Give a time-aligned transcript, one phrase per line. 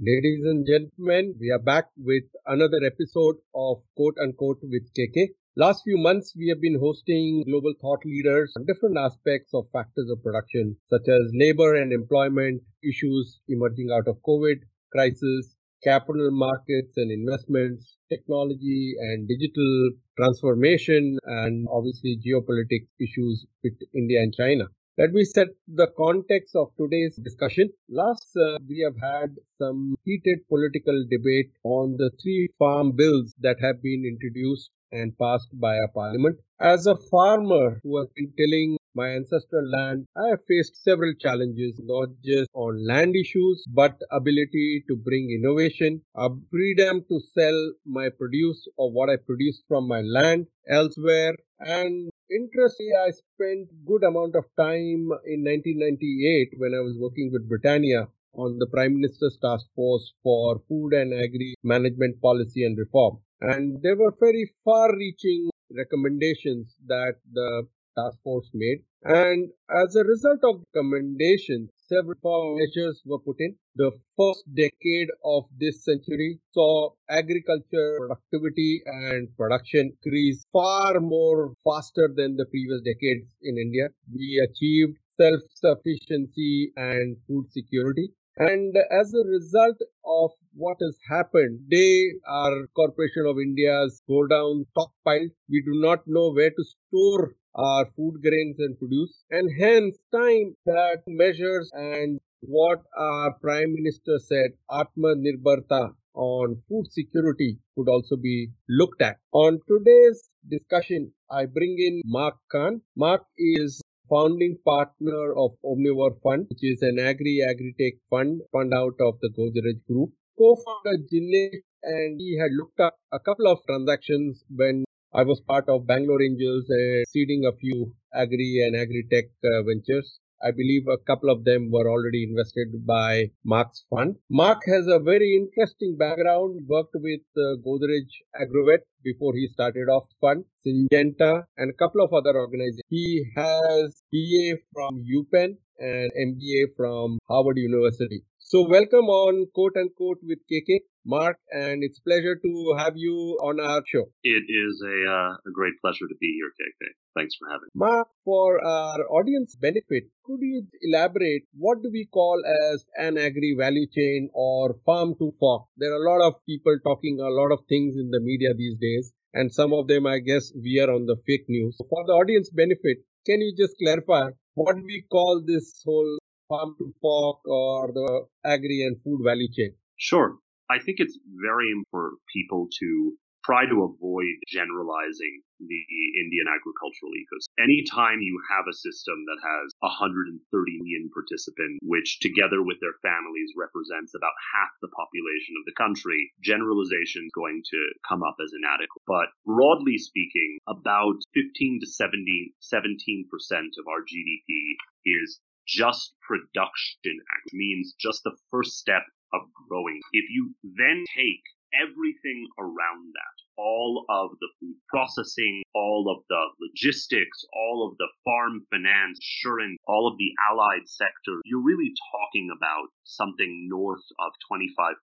[0.00, 5.30] Ladies and gentlemen, we are back with another episode of Quote Unquote with KK.
[5.56, 10.08] Last few months, we have been hosting global thought leaders on different aspects of factors
[10.08, 14.60] of production, such as labor and employment issues emerging out of COVID
[14.92, 24.22] crisis, capital markets and investments, technology and digital transformation, and obviously geopolitics issues with India
[24.22, 24.68] and China.
[24.98, 27.70] Let me set the context of today's discussion.
[27.88, 33.60] Last, uh, we have had some heated political debate on the three farm bills that
[33.60, 36.38] have been introduced and passed by our parliament.
[36.58, 41.80] As a farmer who has been tilling my ancestral land, I have faced several challenges,
[41.84, 48.08] not just on land issues, but ability to bring innovation, a freedom to sell my
[48.08, 54.36] produce or what I produce from my land elsewhere, and interestingly, I spent good amount
[54.36, 59.66] of time in 1998 when I was working with Britannia on the Prime Minister's Task
[59.74, 63.18] Force for Food and Agri Management Policy and Reform.
[63.40, 68.78] And there were very far reaching recommendations that the task force made.
[69.02, 73.56] And as a result of the recommendations, several measures were put in.
[73.76, 82.08] The first decade of this century saw agriculture productivity and production increase far more faster
[82.14, 83.88] than the previous decades in India.
[84.12, 88.10] We achieved self-sufficiency and food security.
[88.38, 95.28] And as a result of what has happened, they our Corporation of India's godown stockpile.
[95.50, 100.56] We do not know where to store our food grains and produce, and hence time
[100.66, 108.16] that measures and what our Prime Minister said, Atma Nirbharta on food security could also
[108.16, 109.18] be looked at.
[109.32, 112.82] On today's discussion, I bring in Mark Kahn.
[112.96, 119.18] Mark is founding partner of Omnivore Fund, which is an agri-agritech fund, fund out of
[119.20, 120.10] the Godrej Group.
[120.38, 125.68] Co-founder Jinesh and he had looked at a couple of transactions when I was part
[125.68, 130.20] of Bangalore Angels, uh, seeding a few agri and agri-tech uh, ventures.
[130.42, 134.16] I believe a couple of them were already invested by Mark's fund.
[134.30, 138.08] Mark has a very interesting background, worked with uh, Godrej
[138.40, 142.82] Agrovet before he started off fund, Syngenta, and a couple of other organizations.
[142.88, 148.22] He has BA from UPenn and MBA from Harvard University.
[148.38, 153.60] So welcome on quote unquote with KK, Mark, and it's pleasure to have you on
[153.60, 154.04] our show.
[154.22, 156.88] It is a, uh, a great pleasure to be here, KK.
[157.14, 157.70] Thanks for having me.
[157.74, 163.54] Mark, for our audience benefit, could you elaborate what do we call as an agri
[163.58, 165.64] value chain or farm to fork?
[165.76, 168.78] There are a lot of people talking a lot of things in the media these
[168.80, 171.76] days, and some of them, I guess, we are on the fake news.
[171.76, 176.92] For the audience benefit, can you just clarify what we call this whole farm to
[177.00, 179.74] fork or the agri and food value chain?
[179.96, 180.38] Sure.
[180.70, 183.12] I think it's very important for people to
[183.48, 185.82] try to avoid generalizing the
[186.20, 187.64] Indian agricultural ecosystem.
[187.64, 193.56] Anytime you have a system that has 130 million participants, which together with their families
[193.56, 198.52] represents about half the population of the country, generalization is going to come up as
[198.52, 199.02] inadequate.
[199.08, 204.76] But broadly speaking, about 15 to 70, 17% of our GDP
[205.08, 210.00] is just production which means just the first step of growing.
[210.12, 216.42] If you then take everything around that, all of the food processing, all of the
[216.62, 222.48] logistics, all of the farm finance, insurance, all of the allied sector, you're really talking
[222.54, 224.94] about something north of 25%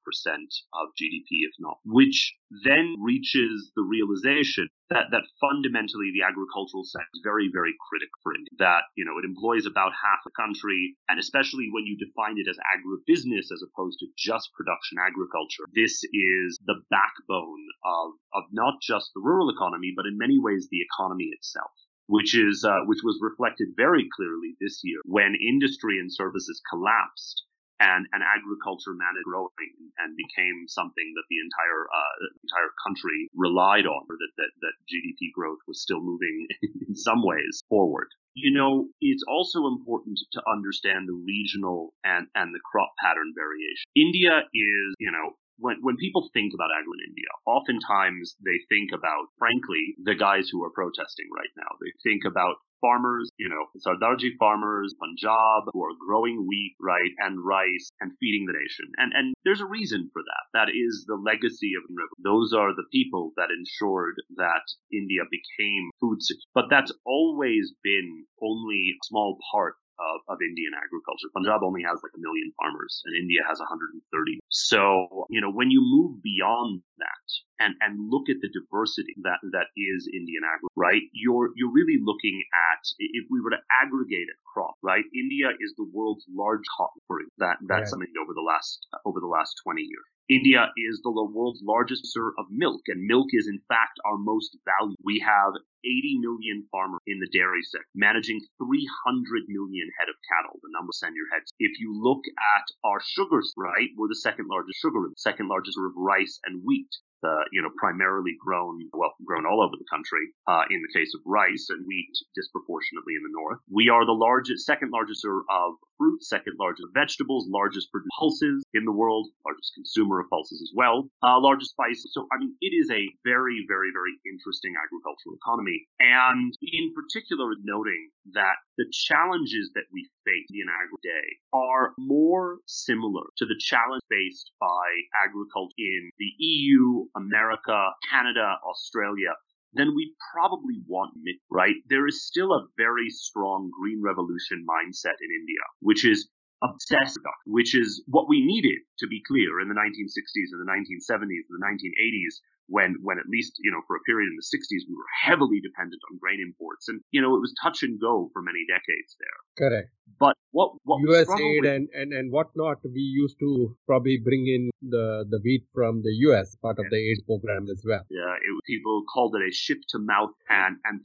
[0.74, 2.34] of GDP, if not, which
[2.64, 8.38] then reaches the realization that, that fundamentally the agricultural sector is very, very critical for
[8.38, 8.54] India.
[8.62, 12.46] That, you know, it employs about half the country, and especially when you define it
[12.46, 18.82] as agribusiness as opposed to just production agriculture, this is the backbone of, of not
[18.82, 21.72] just the rural economy, but in many ways the economy itself.
[22.08, 27.46] Which is uh, which was reflected very clearly this year when industry and services collapsed
[27.80, 33.86] and, and agriculture managed growing and became something that the entire uh, entire country relied
[33.86, 36.48] on, or that, that that GDP growth was still moving
[36.88, 38.08] in some ways forward.
[38.36, 43.88] You know, it's also important to understand the regional and, and the crop pattern variation.
[43.96, 48.92] India is, you know, when when people think about agri in India, oftentimes they think
[48.92, 51.72] about, frankly, the guys who are protesting right now.
[51.82, 57.44] They think about farmers, you know, Sardarji farmers, Punjab, who are growing wheat, right, and
[57.44, 58.86] rice and feeding the nation.
[58.98, 60.44] And and there's a reason for that.
[60.54, 61.84] That is the legacy of
[62.24, 66.52] those are the people that ensured that India became food secure.
[66.54, 71.32] But that's always been only a small part of, of Indian agriculture.
[71.34, 74.02] Punjab only has like a million farmers and India has 130.
[74.50, 77.28] So, you know, when you move beyond that
[77.60, 81.04] and, and look at the diversity that, that is Indian agriculture, right?
[81.14, 85.04] You're, you're really looking at, if we were to aggregate it crop, right?
[85.16, 87.02] India is the world's largest cotton
[87.38, 87.88] that, that's right.
[87.88, 90.15] something over the last, over the last 20 years.
[90.30, 94.58] India is the world's largest user of milk, and milk is in fact our most
[94.66, 94.98] valuable.
[95.04, 95.54] We have
[95.86, 100.58] 80 million farmers in the dairy sector, managing 300 million head of cattle.
[100.64, 101.54] The number send your heads.
[101.60, 105.94] If you look at our sugars, right, we're the second largest sugar, second largest of
[105.96, 106.90] rice and wheat
[107.26, 111.10] uh, you know, primarily grown, well, grown all over the country, uh, in the case
[111.16, 113.60] of rice and wheat disproportionately in the north.
[113.72, 118.86] We are the largest, second largest of fruit, second largest vegetables, largest producer pulses in
[118.86, 122.12] the world, largest consumer of pulses as well, uh, largest spices.
[122.14, 125.88] So, I mean, it is a very, very, very interesting agricultural economy.
[126.00, 132.60] And in particular, noting that the challenges that we face in agri day are more
[132.66, 134.88] similar to the challenge faced by
[135.24, 139.34] agriculture in the EU, America, Canada, Australia
[139.76, 141.14] then we probably want
[141.52, 141.76] right?
[141.90, 146.28] There is still a very strong green revolution mindset in India, which is
[146.64, 151.46] obsessed, which is what we needed to be clear in the 1960s and the 1970s
[151.50, 154.84] and the 1980s when when at least you know for a period in the 60s
[154.88, 156.88] we were heavily dependent on grain imports.
[156.88, 159.40] And you know it was touch and go for many decades there.
[159.58, 159.90] Correct.
[160.20, 165.26] But what what USAID and, and and whatnot we used to probably bring in the
[165.30, 168.04] the wheat from the us part of the aid program as well.
[168.10, 171.02] Yeah it, people called it a ship to mouth and and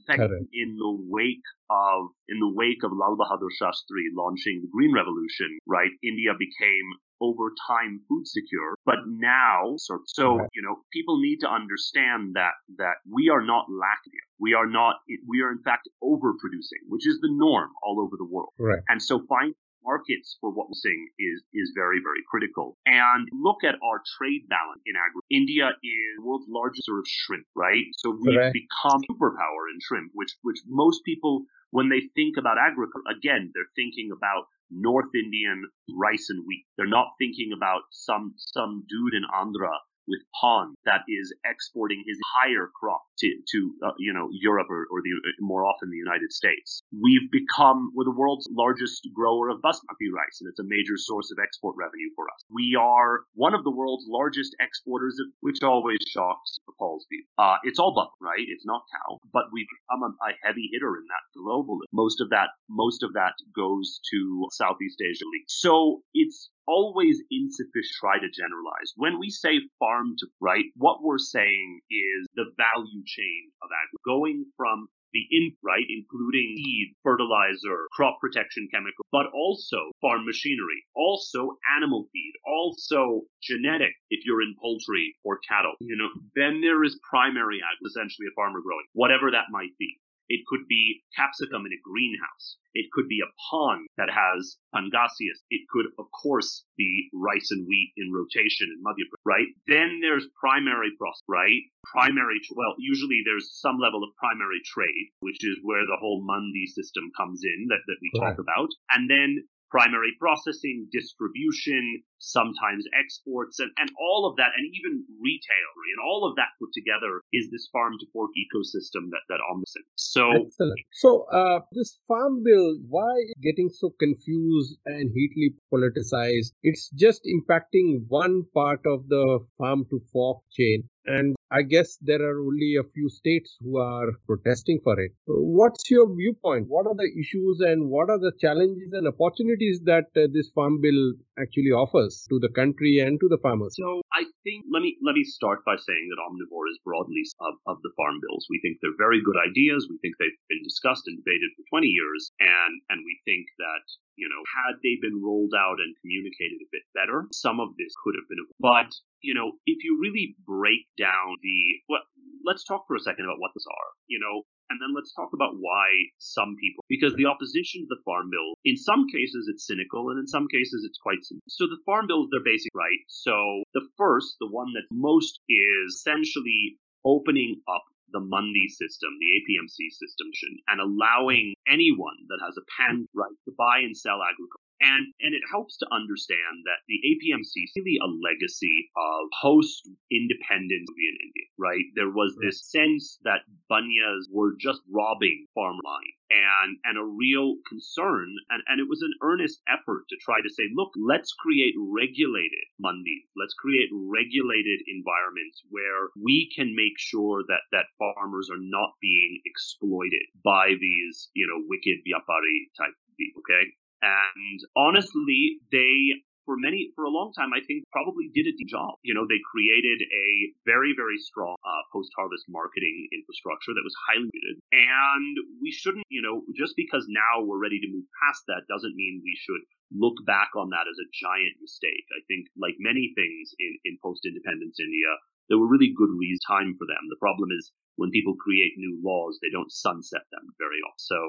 [0.53, 5.57] in the wake of in the wake of lal bahadur shastri launching the green revolution
[5.67, 6.87] right india became
[7.21, 8.75] over time food secure.
[8.85, 13.65] But now, so, so you know, people need to understand that that we are not
[13.69, 14.25] lacking.
[14.39, 14.95] We are not.
[15.27, 18.53] We are in fact overproducing, which is the norm all over the world.
[18.59, 18.81] Right.
[18.89, 19.53] And so, find
[19.83, 22.77] markets for what we're seeing is is very very critical.
[22.85, 25.21] And look at our trade balance in agri.
[25.29, 27.85] India is the world's largest sort of shrimp, right?
[27.97, 28.53] So we've Correct.
[28.53, 33.71] become superpower in shrimp, which which most people when they think about agriculture, again, they're
[33.75, 36.65] thinking about North Indian rice and wheat.
[36.77, 39.75] They're not thinking about some some dude in Andhra
[40.07, 44.87] with pond that is exporting his higher crop to, to uh, you know, Europe or,
[44.91, 46.81] or the, more often the United States.
[46.91, 51.31] We've become, we're the world's largest grower of basmati rice, and it's a major source
[51.31, 52.41] of export revenue for us.
[52.49, 57.29] We are one of the world's largest exporters of, which always shocks appalls people.
[57.37, 58.45] Uh, it's all buck, right?
[58.47, 61.85] It's not cow, but we've become a, a heavy hitter in that globally.
[61.93, 65.25] Most of that, most of that goes to Southeast Asia.
[65.47, 68.95] So it's always insufficient try to generalize.
[68.95, 74.07] When we say farm to right, what we're saying is the value chain of agriculture
[74.07, 80.87] going from the in right, including seed, fertilizer, crop protection chemical, but also farm machinery,
[80.95, 85.75] also animal feed, also genetic if you're in poultry or cattle.
[85.81, 89.99] You know, then there is primary ag, essentially a farmer growing, whatever that might be.
[90.31, 92.55] It could be capsicum in a greenhouse.
[92.73, 95.43] It could be a pond that has pangasius.
[95.51, 99.51] It could, of course, be rice and wheat in rotation in Madhya Pradesh, right?
[99.67, 101.67] Then there's primary process, right?
[101.83, 106.65] Primary, well, usually there's some level of primary trade, which is where the whole Mandi
[106.65, 108.31] system comes in that, that we right.
[108.31, 108.71] talk about.
[108.95, 115.71] And then primary processing, distribution, sometimes exports, and, and all of that, and even retail,
[115.95, 119.85] and all of that put together is this farm to fork ecosystem that, that Omniscient.
[119.95, 120.79] So, Excellent.
[120.93, 126.51] so uh, this farm bill, why getting so confused and heatedly politicized?
[126.61, 130.83] It's just impacting one part of the farm to fork chain.
[131.05, 135.11] And I guess there are only a few states who are protesting for it.
[135.27, 136.71] What's your viewpoint?
[136.71, 140.79] What are the issues and what are the challenges and opportunities that uh, this farm
[140.79, 143.75] bill actually offers to the country and to the farmers?
[143.75, 147.59] So I think let me let me start by saying that omnivore is broadly of,
[147.67, 148.47] of the farm bills.
[148.47, 149.91] We think they're very good ideas.
[149.91, 153.83] We think they've been discussed and debated for 20 years, and and we think that
[154.15, 157.91] you know had they been rolled out and communicated a bit better, some of this
[158.07, 158.39] could have been.
[158.55, 161.59] But you know, if you really break down the
[161.89, 162.01] well,
[162.45, 163.89] let's talk for a second about what these are.
[164.07, 165.87] You know, and then let's talk about why
[166.17, 170.19] some people, because the opposition to the Farm Bill, in some cases it's cynical, and
[170.19, 171.43] in some cases it's quite simple.
[171.49, 173.03] So the Farm Bill is their basic right.
[173.07, 179.31] So the first, the one that's most is essentially opening up the Mandi system, the
[179.39, 180.27] APMC system,
[180.67, 185.33] and allowing anyone that has a pen right to buy and sell agriculture And, and
[185.33, 191.13] it helps to understand that the APMC is really a legacy of post independence in
[191.21, 191.85] India, right?
[191.95, 198.31] There was this sense that bunyas were just robbing farmland and and a real concern
[198.49, 202.65] and, and it was an earnest effort to try to say look let's create regulated
[202.79, 208.95] mandis let's create regulated environments where we can make sure that that farmers are not
[209.01, 213.67] being exploited by these you know wicked vyapari type people okay
[214.01, 218.97] and honestly they for many for a long time i think probably did a job.
[219.03, 220.27] You know they created a
[220.65, 224.57] very very strong uh, post harvest marketing infrastructure that was highly rated.
[224.71, 228.95] And we shouldn't you know just because now we're ready to move past that doesn't
[228.97, 232.07] mean we should look back on that as a giant mistake.
[232.15, 235.11] I think like many things in, in post independence india
[235.49, 237.03] there were really good reasons time for them.
[237.11, 241.03] The problem is when people create new laws they don't sunset them very often.
[241.11, 241.19] So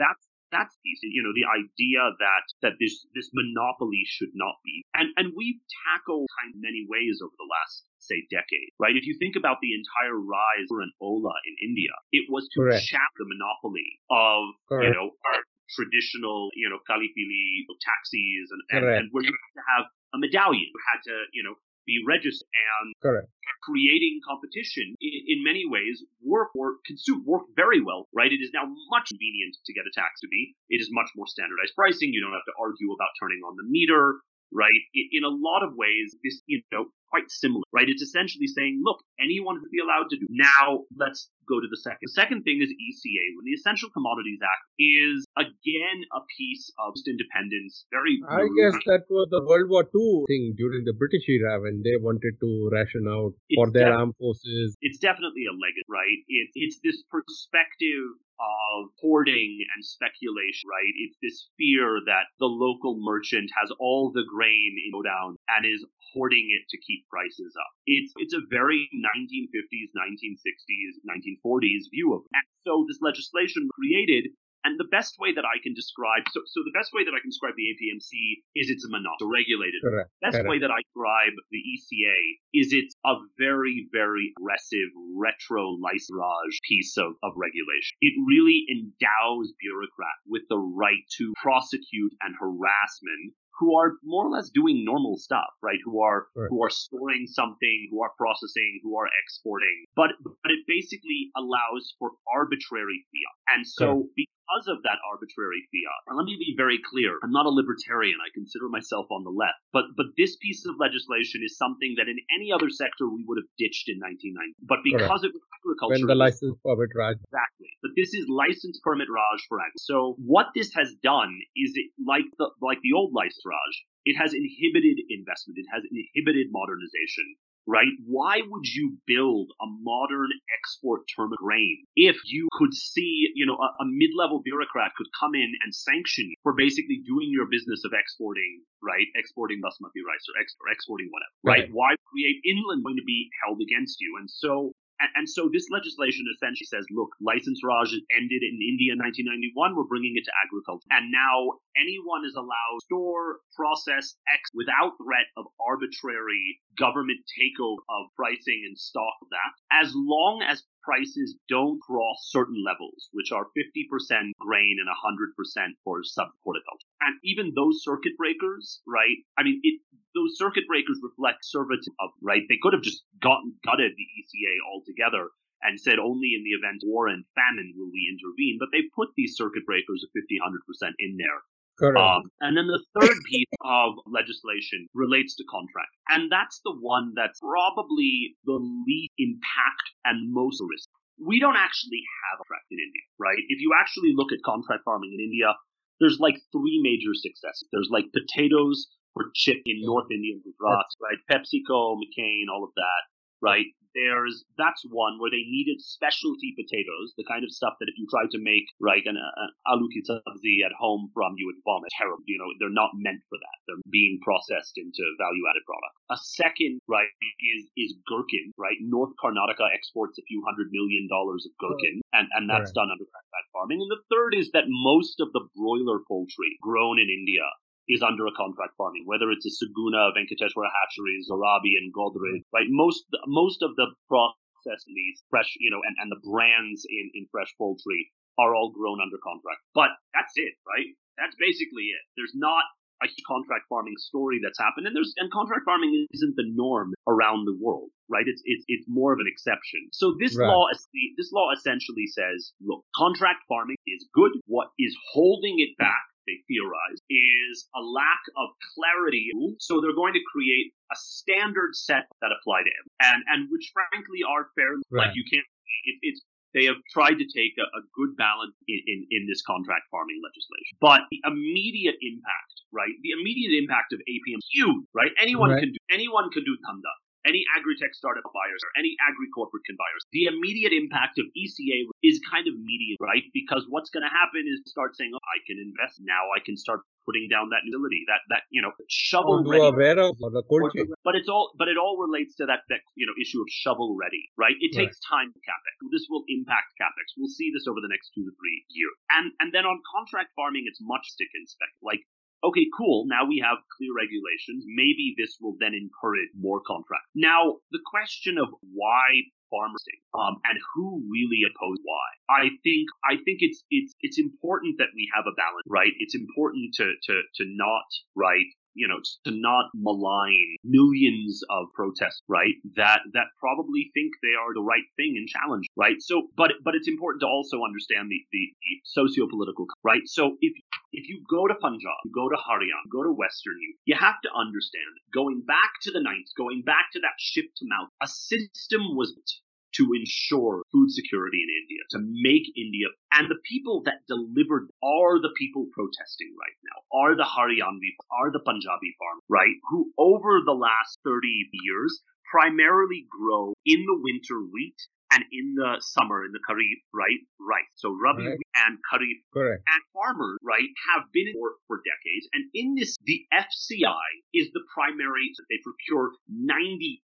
[0.00, 0.24] that's
[0.56, 1.12] that's decent.
[1.12, 5.60] You know, the idea that that this this monopoly should not be, and and we've
[5.84, 8.96] tackled kind of many ways over the last say decade, right?
[8.96, 12.64] If you think about the entire rise of an Ola in India, it was to
[12.64, 12.86] Correct.
[12.88, 14.88] the monopoly of Correct.
[14.88, 15.40] you know our
[15.76, 19.84] traditional you know Kalipili taxis and and, and where you have to have
[20.14, 21.54] a medallion, you had to you know
[21.86, 23.30] be registered and Correct.
[23.62, 28.30] creating competition in, in, many ways work or consume work very well, right?
[28.30, 30.54] It is now much convenient to get a tax to be.
[30.68, 32.10] It is much more standardized pricing.
[32.12, 34.20] You don't have to argue about turning on the meter
[34.52, 34.82] right?
[34.94, 37.88] In a lot of ways, this, you know, quite similar, right?
[37.88, 40.26] It's essentially saying, look, anyone would be allowed to do.
[40.30, 42.02] Now, let's go to the second.
[42.02, 43.24] The second thing is ECA.
[43.44, 47.86] The Essential Commodities Act is again a piece of independence.
[47.90, 48.18] Very.
[48.28, 51.96] I guess that was the World War II thing during the British era when they
[51.96, 54.76] wanted to ration out it's for their def- armed forces.
[54.82, 56.20] It's definitely a legacy, right?
[56.26, 60.94] It, it's this perspective of hoarding and speculation, right?
[61.08, 65.84] It's this fear that the local merchant has all the grain in down and is
[66.12, 67.72] hoarding it to keep prices up.
[67.86, 72.32] It's it's a very 1950s, 1960s, 1940s view of it.
[72.34, 74.32] And so this legislation created
[74.66, 77.22] and the best way that I can describe, so, so the best way that I
[77.22, 79.78] can describe the APMC is it's a monopoly, regulated.
[79.78, 80.10] Correct.
[80.18, 80.50] Best Correct.
[80.50, 82.18] way that I describe the ECA
[82.50, 87.94] is it's a very, very aggressive retro licensage piece of, of regulation.
[88.02, 94.30] It really endows bureaucrats with the right to prosecute and harassment who are more or
[94.30, 95.78] less doing normal stuff, right?
[95.84, 96.48] Who are right.
[96.50, 99.84] who are storing something, who are processing, who are exporting.
[99.94, 103.56] But but it basically allows for arbitrary fiat.
[103.56, 104.08] And so
[104.46, 108.18] because of that arbitrary fiat, and let me be very clear, I'm not a libertarian.
[108.22, 109.58] I consider myself on the left.
[109.72, 113.38] But but this piece of legislation is something that in any other sector we would
[113.42, 114.54] have ditched in 1990.
[114.62, 115.26] But because Correct.
[115.26, 117.18] it was agriculture, when the license permit Raj.
[117.26, 117.70] Exactly.
[117.82, 119.90] But this is license permit Raj for agriculture.
[119.90, 123.74] So what this has done is it like the like the old license Raj,
[124.06, 125.58] it has inhibited investment.
[125.58, 127.34] It has inhibited modernization
[127.66, 127.90] right?
[128.06, 133.58] Why would you build a modern export terminal grain if you could see, you know,
[133.58, 137.82] a, a mid-level bureaucrat could come in and sanction you for basically doing your business
[137.84, 139.06] of exporting, right?
[139.14, 141.66] Exporting basmati rice or, ex- or exporting whatever, right?
[141.66, 141.74] right?
[141.74, 144.16] Why create inland going to be held against you?
[144.18, 148.98] And so and, so this legislation essentially says, look, license Raj ended in India in
[148.98, 149.76] 1991.
[149.76, 150.88] We're bringing it to agriculture.
[150.88, 157.84] And now anyone is allowed to store, process, X without threat of arbitrary government takeover
[157.88, 163.32] of pricing and stock of that, as long as prices don't cross certain levels, which
[163.32, 166.86] are 50% grain and 100% for sub horticulture.
[167.00, 169.18] And even those circuit breakers, right?
[169.36, 169.80] I mean, it,
[170.14, 171.92] those circuit breakers reflect conservative,
[172.22, 172.42] right?
[172.48, 175.30] They could have just gotten gutted the ECA altogether
[175.62, 178.56] and said only in the event of war and famine will we intervene.
[178.60, 181.42] But they put these circuit breakers of 50, 100% in there
[181.82, 185.92] um, and then the third piece of legislation relates to contract.
[186.08, 188.56] And that's the one that's probably the
[188.86, 190.88] least impact and most risk.
[191.20, 193.40] We don't actually have a contract in India, right?
[193.48, 195.56] If you actually look at contract farming in India,
[196.00, 197.64] there's like three major successes.
[197.72, 201.20] There's like potatoes for chip in North India, Gujarat, right?
[201.32, 203.02] PepsiCo, McCain, all of that,
[203.42, 203.66] right?
[203.96, 208.04] There's that's one where they needed specialty potatoes, the kind of stuff that if you
[208.12, 211.88] try to make right an, an aloo ki sabzi at home from, you would vomit.
[211.96, 212.20] Terrible.
[212.28, 213.56] You know, they're not meant for that.
[213.64, 215.96] They're being processed into value-added product.
[216.12, 217.08] A second right
[217.40, 218.52] is is gherkin.
[218.60, 222.18] Right, North Karnataka exports a few hundred million dollars of gherkin, oh.
[222.20, 222.84] and and that's right.
[222.84, 223.80] done under contract farming.
[223.80, 227.48] And the third is that most of the broiler poultry grown in India
[227.88, 232.66] is under a contract farming, whether it's a Suguna, Venkateshwara hatcheries, Zorabi, and Godrej, right?
[232.68, 237.26] Most, most of the processed meats, fresh, you know, and, and the brands in, in
[237.30, 239.62] fresh poultry are all grown under contract.
[239.74, 240.90] But that's it, right?
[241.16, 242.02] That's basically it.
[242.16, 242.64] There's not
[243.02, 247.44] a contract farming story that's happened, and there's and contract farming isn't the norm around
[247.44, 248.24] the world, right?
[248.26, 249.88] It's it's it's more of an exception.
[249.92, 250.48] So this right.
[250.48, 250.66] law
[251.16, 254.32] this law essentially says, look, contract farming is good.
[254.46, 259.30] What is holding it back they theorize, is a lack of clarity.
[259.58, 263.72] So they're going to create a standard set that apply to him, and and which
[263.72, 264.76] frankly are fair.
[264.90, 265.08] Right.
[265.08, 265.46] Like you can't.
[265.86, 266.20] It, it's
[266.54, 270.16] they have tried to take a, a good balance in, in, in, this contract farming
[270.24, 270.72] legislation.
[270.80, 272.96] But the immediate impact, right?
[273.04, 275.12] The immediate impact of APM is huge, right?
[275.20, 275.60] Anyone right.
[275.60, 276.88] can do anyone can do Tanda
[277.26, 280.02] any agri-tech startup buyers or any agri-corporate can buyers.
[280.14, 283.26] The immediate impact of ECA is kind of immediate, right?
[283.34, 286.30] Because what's going to happen is start saying, oh, I can invest now.
[286.32, 289.62] I can start putting down that utility, that that you know shovel ready.
[291.06, 293.94] But it's all but it all relates to that that you know issue of shovel
[293.94, 294.58] ready, right?
[294.58, 295.14] It takes right.
[295.14, 295.74] time to capex.
[295.94, 297.14] This will impact capex.
[297.14, 298.94] We'll see this over the next two to three years.
[299.14, 301.70] And and then on contract farming, it's much stick and spec.
[301.80, 302.02] Like
[302.44, 303.06] okay, cool.
[303.06, 304.64] Now we have clear regulations.
[304.66, 307.08] Maybe this will then encourage more contracts.
[307.14, 312.06] Now, the question of why farmers um, and who really oppose why.
[312.28, 315.92] I think I think it's it's it's important that we have a balance, right?
[315.98, 322.22] It's important to to to not right you know, to not malign millions of protests,
[322.28, 322.54] right?
[322.76, 325.96] That that probably think they are the right thing and challenge, right?
[326.00, 330.04] So, but but it's important to also understand the the, the socio-political, right?
[330.06, 330.52] So if
[330.92, 334.20] if you go to Punjab, you go to Haryana, go to Western, you you have
[334.22, 338.06] to understand going back to the ninth, going back to that shift to mouth, a
[338.06, 339.16] system was
[339.76, 345.20] to ensure food security in India, to make India, and the people that delivered are
[345.20, 349.56] the people protesting right now, are the Haryanvi, are the Punjabi farmers, right?
[349.70, 354.76] Who over the last 30 years primarily grow in the winter wheat
[355.12, 357.70] and in the summer, in the Kharif, right, rice.
[357.76, 358.38] So Rabi right.
[358.66, 359.62] and Kharif Correct.
[359.62, 362.26] and farmers, right, have been in work for decades.
[362.34, 367.02] And in this, the FCI is the primary that they procure 98,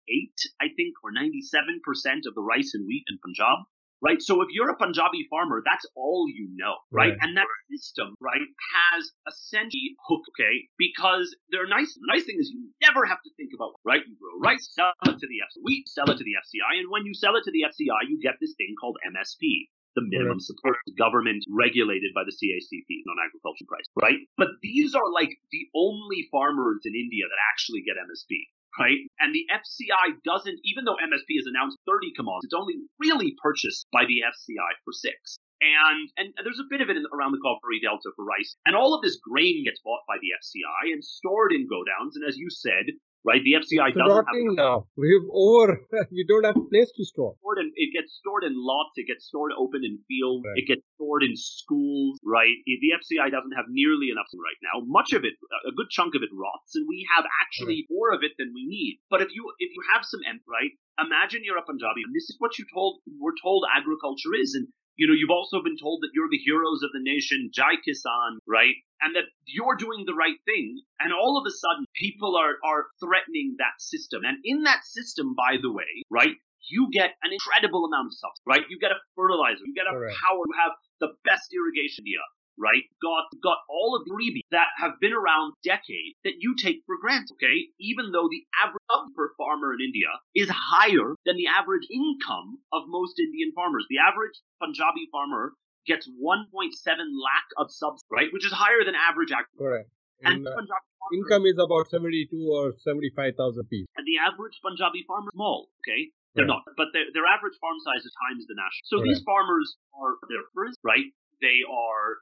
[0.61, 3.67] I think, or 97% of the rice and wheat in Punjab
[4.03, 4.21] right?
[4.21, 7.11] So if you're a Punjabi farmer, that's all you know, right?
[7.11, 7.19] right?
[7.21, 10.69] And that system, right, has essentially hook, okay?
[10.79, 11.95] Because they're nice.
[11.95, 14.03] The nice thing is you never have to think about, right?
[14.07, 16.91] You grow rice, sell it to the FCI, wheat, sell it to the FCI, and
[16.91, 19.71] when you sell it to the FCI, you get this thing called MSP.
[19.97, 24.21] The minimum support government regulated by the CACP non agriculture price, right?
[24.37, 28.47] But these are like the only farmers in India that actually get MSP
[28.79, 29.01] right?
[29.21, 33.87] And the FCI doesn't, even though MSP has announced 30 commodities, it's only really purchased
[33.93, 35.39] by the FCI for six.
[35.59, 38.55] And, and there's a bit of it in, around the Cauvery Delta for rice.
[38.67, 42.15] And all of this grain gets bought by the FCI and stored in godowns.
[42.15, 43.43] And as you said, right?
[43.43, 44.87] The FCI it's doesn't have now.
[44.97, 45.83] We've over.
[46.11, 47.35] We don't have place to store.
[47.41, 48.97] Stored in, it gets stored in lots.
[48.97, 50.47] It gets stored open in fields.
[50.47, 50.59] Right.
[50.63, 52.55] It gets stored in schools, right?
[52.65, 54.85] The FCI doesn't have nearly enough right now.
[54.87, 55.35] Much of it,
[55.67, 57.93] a good chunk of it, rots, and we have actually right.
[57.93, 59.01] more of it than we need.
[59.11, 60.73] But if you if you have some empty, right?
[60.99, 64.67] Imagine you're a Punjabi, and this is what you told we're told agriculture is, and
[64.99, 68.43] you know, you've also been told that you're the heroes of the nation, Jai Kisan,
[68.51, 68.75] right?
[69.01, 70.83] And that you're doing the right thing.
[70.99, 74.27] And all of a sudden, people are, are threatening that system.
[74.27, 76.35] And in that system, by the way, right,
[76.67, 78.67] you get an incredible amount of substance, right?
[78.67, 82.27] You get a fertilizer, you get a power, you have the best irrigation here
[82.59, 82.85] right?
[83.01, 86.99] Got got all of the freebies that have been around decades that you take for
[87.01, 87.71] granted, okay?
[87.81, 92.83] Even though the average per farmer in India is higher than the average income of
[92.87, 93.87] most Indian farmers.
[93.89, 95.55] The average Punjabi farmer
[95.87, 98.29] gets 1.7 lakh of subs, right?
[98.33, 99.89] Which is higher than average Correct.
[100.23, 103.87] And, and uh, income is about 72 or 75,000 rupees.
[103.97, 106.11] And the average Punjabi farmer is small, okay?
[106.35, 106.61] They're right.
[106.61, 108.85] not, but their, their average farm size is times the national.
[108.85, 111.09] So these farmers are their first, right?
[111.41, 112.19] They are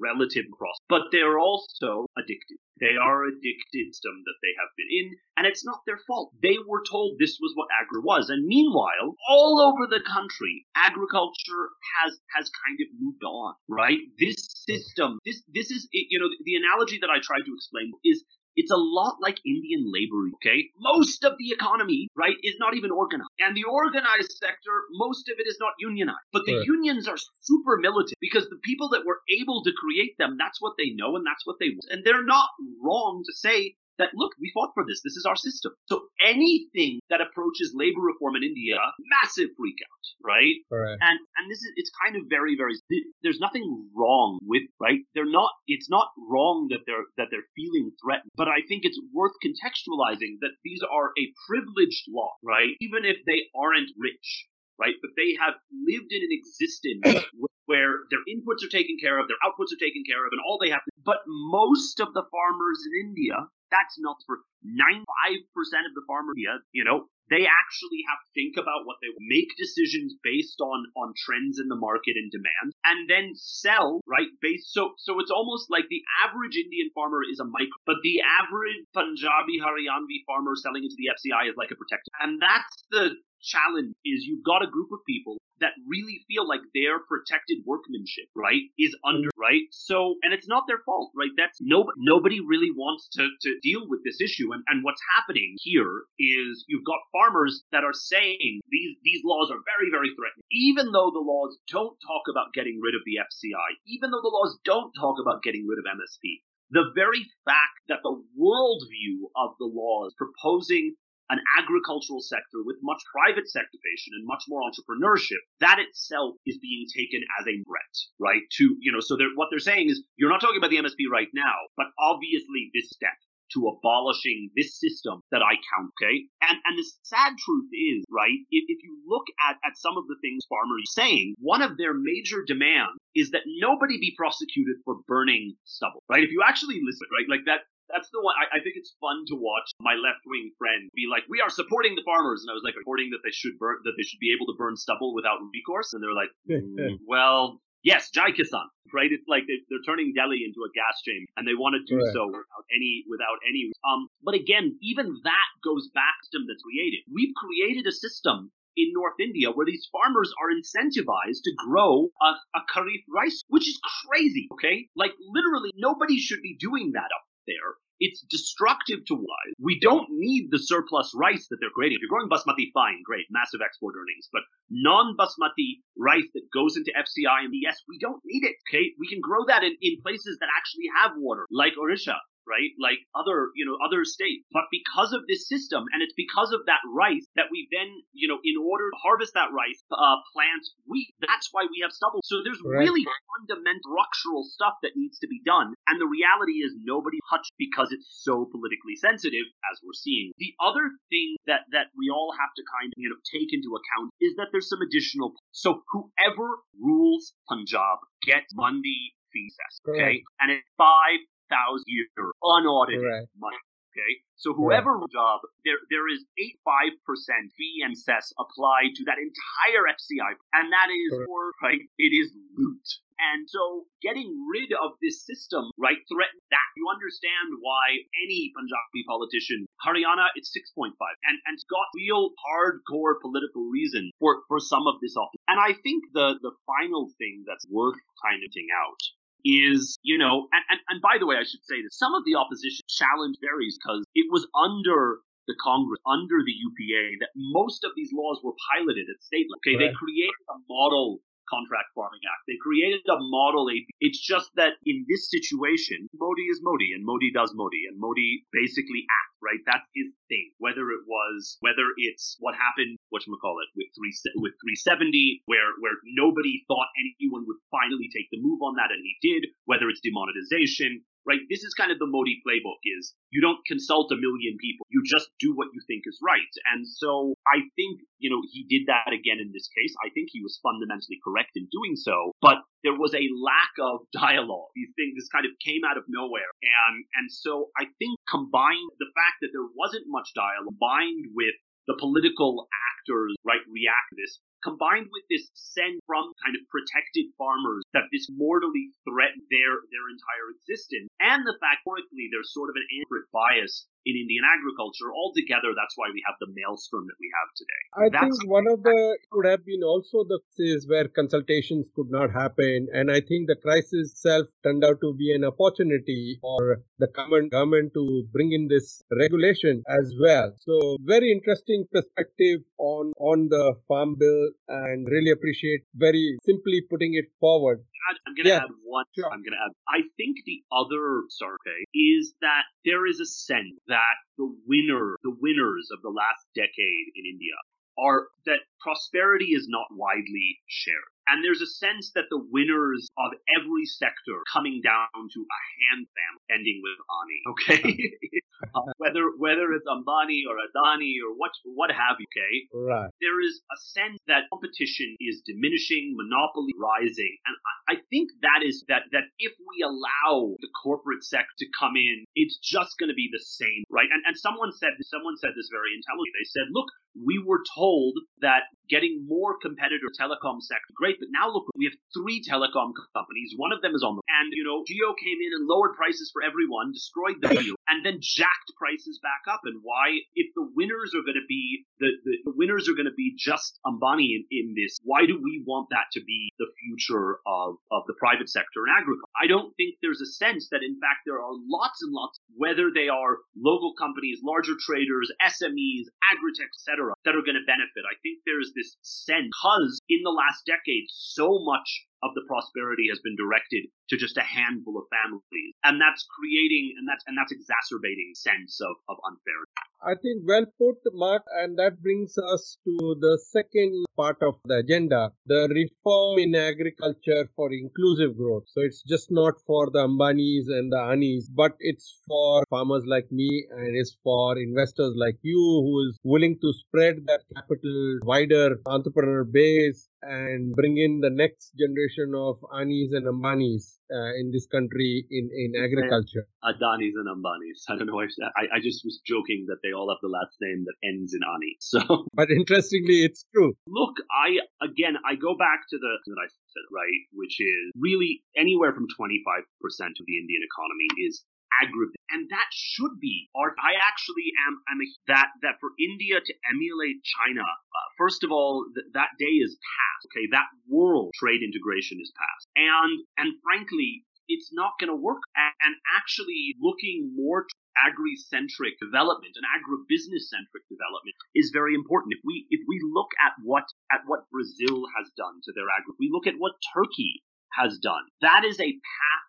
[0.00, 2.58] relative cross, but they're also addicted.
[2.80, 6.32] They are addicted to them that they have been in, and it's not their fault.
[6.42, 11.70] They were told this was what agri was, and meanwhile, all over the country, agriculture
[12.00, 13.54] has has kind of moved on.
[13.68, 14.00] Right?
[14.18, 18.24] This system, this this is you know the analogy that I tried to explain is
[18.56, 20.70] it's a lot like Indian labor, okay?
[20.78, 23.30] Most of the economy, right, is not even organized.
[23.38, 26.18] And the organized sector, most of it is not unionized.
[26.32, 26.66] But the right.
[26.66, 30.74] unions are super militant because the people that were able to create them, that's what
[30.78, 31.90] they know and that's what they want.
[31.90, 32.48] And they're not
[32.82, 35.04] wrong to say that look, we fought for this.
[35.04, 35.72] This is our system.
[35.86, 38.80] So anything that approaches labor reform in India,
[39.20, 40.56] massive freakout, right?
[40.72, 40.96] right?
[41.00, 42.74] And and this is it's kind of very very.
[43.22, 45.04] There's nothing wrong with right.
[45.14, 45.52] They're not.
[45.68, 48.32] It's not wrong that they're that they're feeling threatened.
[48.36, 52.74] But I think it's worth contextualizing that these are a privileged lot, right?
[52.80, 54.48] Even if they aren't rich,
[54.80, 54.96] right?
[55.04, 57.28] But they have lived in an existence
[57.70, 60.58] where their inputs are taken care of, their outputs are taken care of, and all
[60.58, 65.40] they have to But most of the farmers in India, that's not for 95%
[65.88, 66.32] of the farmer.
[66.36, 71.14] you know, they actually have to think about what they make decisions based on on
[71.14, 75.70] trends in the market and demand and then sell right based so so it's almost
[75.70, 80.82] like the average indian farmer is a micro but the average punjabi haryanvi farmer selling
[80.82, 84.70] into the fci is like a protector and that's the challenge is you've got a
[84.70, 89.68] group of people that really feel like their protected workmanship, right, is under, right?
[89.70, 91.30] So, and it's not their fault, right?
[91.36, 94.52] That's no, nobody really wants to, to deal with this issue.
[94.52, 99.52] And, and what's happening here is you've got farmers that are saying these, these laws
[99.52, 100.48] are very, very threatening.
[100.50, 104.32] Even though the laws don't talk about getting rid of the FCI, even though the
[104.32, 109.58] laws don't talk about getting rid of MSP, the very fact that the worldview of
[109.58, 110.94] the laws proposing
[111.30, 116.86] an agricultural sector with much private sectorization and much more entrepreneurship, that itself is being
[116.94, 118.42] taken as a threat, right?
[118.58, 121.06] To, you know, so they're, what they're saying is, you're not talking about the MSP
[121.10, 123.14] right now, but obviously this step
[123.54, 126.26] to abolishing this system that I count, okay?
[126.42, 130.06] And and the sad truth is, right, if, if you look at, at some of
[130.06, 134.76] the things farmers are saying, one of their major demands is that nobody be prosecuted
[134.84, 136.22] for burning stubble, right?
[136.22, 138.34] If you actually listen, right, like that that's the one.
[138.38, 141.50] I, I, think it's fun to watch my left wing friend be like, "We are
[141.50, 144.22] supporting the farmers," and I was like, "Reporting that they should burn, that they should
[144.22, 148.68] be able to burn stubble without recourse," and they're like, mm, "Well, yes, Jai Kisan."
[148.92, 149.10] Right?
[149.10, 151.98] It's like they, are turning Delhi into a gas chamber, and they want to do
[151.98, 152.12] right.
[152.12, 153.70] so without any, without any.
[153.86, 157.06] Um, but again, even that goes back to them that's created.
[157.06, 162.30] We've created a system in North India where these farmers are incentivized to grow a,
[162.54, 164.88] a kharif rice, which is crazy, okay?
[164.96, 167.76] Like literally nobody should be doing that up there.
[168.00, 169.54] It's destructive to wise.
[169.60, 171.96] We don't need the surplus rice that they're creating.
[171.96, 174.28] If you're growing basmati, fine, great, massive export earnings.
[174.32, 178.56] But non-basmati rice that goes into FCI and yes, we don't need it.
[178.68, 182.16] Okay, we can grow that in, in places that actually have water, like Orissa
[182.50, 182.74] right?
[182.82, 184.42] Like other, you know, other states.
[184.50, 188.26] But because of this system, and it's because of that rice that we then, you
[188.26, 191.14] know, in order to harvest that rice, uh, plant wheat.
[191.22, 192.18] That's why we have stubble.
[192.26, 193.06] So there's really
[193.38, 195.74] fundamental structural stuff that needs to be done.
[195.88, 200.32] And the reality is nobody touched because it's so politically sensitive, as we're seeing.
[200.38, 203.76] The other thing that, that we all have to kind of, you know, take into
[203.76, 205.34] account is that there's some additional.
[205.52, 209.54] So whoever rules Punjab gets Mandi fees,
[209.86, 210.22] okay?
[210.40, 212.06] And it's five thousand year
[212.42, 213.58] unaudited money.
[213.90, 215.10] Okay, so whoever right.
[215.10, 220.30] job there, there is eight five percent fee and cess applied to that entire FCI,
[220.54, 221.82] and that is for right.
[221.98, 222.86] It is loot.
[223.20, 226.68] And so getting rid of this system, right, threatens that.
[226.72, 230.96] You understand why any Punjabi politician, Haryana, it's 6.5.
[230.96, 235.36] And, and it's got real hardcore political reason for, for some of this office.
[235.52, 239.02] And I think the, the final thing that's worth kind of out
[239.44, 242.22] is, you know, and, and, and by the way, I should say that some of
[242.24, 247.82] the opposition challenge varies because it was under the Congress, under the UPA, that most
[247.84, 249.60] of these laws were piloted at state level.
[249.64, 249.90] Okay, right.
[249.90, 252.46] they created a model Contract Farming Act.
[252.46, 253.90] They created a model AP.
[253.98, 258.46] It's just that in this situation, Modi is Modi and Modi does Modi and Modi
[258.54, 259.62] basically acts, right?
[259.66, 260.54] That's his thing.
[260.62, 265.42] Whether it was, whether it's what happened, what you call it, with three, with 370,
[265.50, 269.50] where, where nobody thought anyone would finally take the move on that and he did,
[269.66, 271.40] whether it's demonetization, right?
[271.48, 274.86] This is kind of the Modi playbook is you don't consult a million people.
[274.90, 276.52] You just do what you think is right.
[276.72, 279.92] And so I think, you know, he did that again in this case.
[280.04, 284.06] I think he was fundamentally correct in doing so, but there was a lack of
[284.16, 284.72] dialogue.
[284.74, 286.48] These things this kind of came out of nowhere.
[286.62, 291.54] And, and so I think combined the fact that there wasn't much dialogue combined with
[291.88, 297.84] the political actors, right, react this combined with this sense from kind of protected farmers
[297.92, 302.76] that this mortally threatened their their entire existence, and the fact historically there's sort of
[302.76, 305.12] an anti bias in Indian agriculture.
[305.12, 307.82] Altogether, that's why we have the maelstrom that we have today.
[307.94, 312.10] I that's think one of the could have been also the cases where consultations could
[312.10, 316.82] not happen, and I think the crisis itself turned out to be an opportunity for
[316.98, 320.52] the government, government to bring in this regulation as well.
[320.60, 327.14] So, very interesting perspective on on the farm bill, and really appreciate very simply putting
[327.14, 327.84] it forward
[328.26, 329.04] I'm going to yeah, add one.
[329.16, 329.30] Sure.
[329.30, 329.72] I'm going to add.
[329.88, 335.36] I think the other survey is that there is a sense that the winner, the
[335.42, 337.58] winners of the last decade in India
[337.98, 341.10] are that prosperity is not widely shared.
[341.28, 346.06] And there's a sense that the winners of every sector coming down to a hand
[346.16, 348.39] family ending with Ani, okay?
[348.74, 352.26] uh, whether whether it's Ambani or Adani or what what have you.
[352.30, 353.10] Okay, right.
[353.20, 358.62] There is a sense that competition is diminishing, monopoly rising, and I, I think that
[358.62, 363.10] is that that if we allow the corporate sector to come in, it's just going
[363.10, 364.08] to be the same, right?
[364.12, 366.32] And and someone said someone said this very intelligently.
[366.36, 370.92] They said, look, we were told that getting more competitor telecom sector.
[370.98, 373.54] Great but now look we have three telecom companies.
[373.56, 376.30] One of them is on the and you know Jio came in and lowered prices
[376.34, 379.62] for everyone destroyed the deal and then jacked prices back up.
[379.64, 383.16] And why if the winners are going to be the, the, winners are going to
[383.16, 387.38] be just Ambani in, in this why do we want that to be the future
[387.46, 390.98] of, of the private sector and agriculture I don't think there's a sense that in
[390.98, 396.72] fact there are lots and lots whether they are local companies larger traders SMEs agritech
[396.72, 398.08] etc that are going to benefit.
[398.08, 403.06] I think there's this sense because in the last decade, so much of the prosperity
[403.08, 405.74] has been directed to just a handful of families.
[405.84, 409.70] And that's creating and that's and that's exacerbating sense of, of unfairness.
[410.02, 414.76] I think well put, Mark, and that brings us to the second part of the
[414.76, 418.64] agenda, the reform in agriculture for inclusive growth.
[418.68, 423.30] So it's just not for the Ambanis and the Anis, but it's for farmers like
[423.30, 428.80] me and it's for investors like you who is willing to spread that capital wider
[428.86, 434.66] entrepreneur base and bring in the next generation of Anis and Ambanis uh, in this
[434.66, 436.46] country in, in agriculture.
[436.64, 437.84] Adanis and Ambanis.
[437.88, 438.20] I don't know.
[438.20, 441.40] I, I just was joking that they all have the last name that ends in
[441.44, 441.76] Ani.
[441.90, 441.98] So,
[442.34, 443.74] but interestingly, it's true.
[443.88, 448.44] Look, I again, I go back to the that I said right, which is really
[448.54, 451.42] anywhere from 25% of the Indian economy is
[451.78, 452.18] agribusiness.
[452.30, 453.74] And that should be art.
[453.78, 458.50] I actually am, I'm a, that, that for India to emulate China, uh, first of
[458.50, 460.30] all, th- that day is past.
[460.30, 460.46] Okay.
[460.50, 462.68] That world trade integration is past.
[462.76, 465.42] And, and frankly, it's not going to work.
[465.54, 467.66] And, actually looking more
[468.06, 472.34] agri-centric development and agribusiness-centric development is very important.
[472.34, 476.14] If we if we look at what at what Brazil has done to their agri,
[476.18, 478.22] we look at what Turkey has done.
[478.40, 479.40] That is a path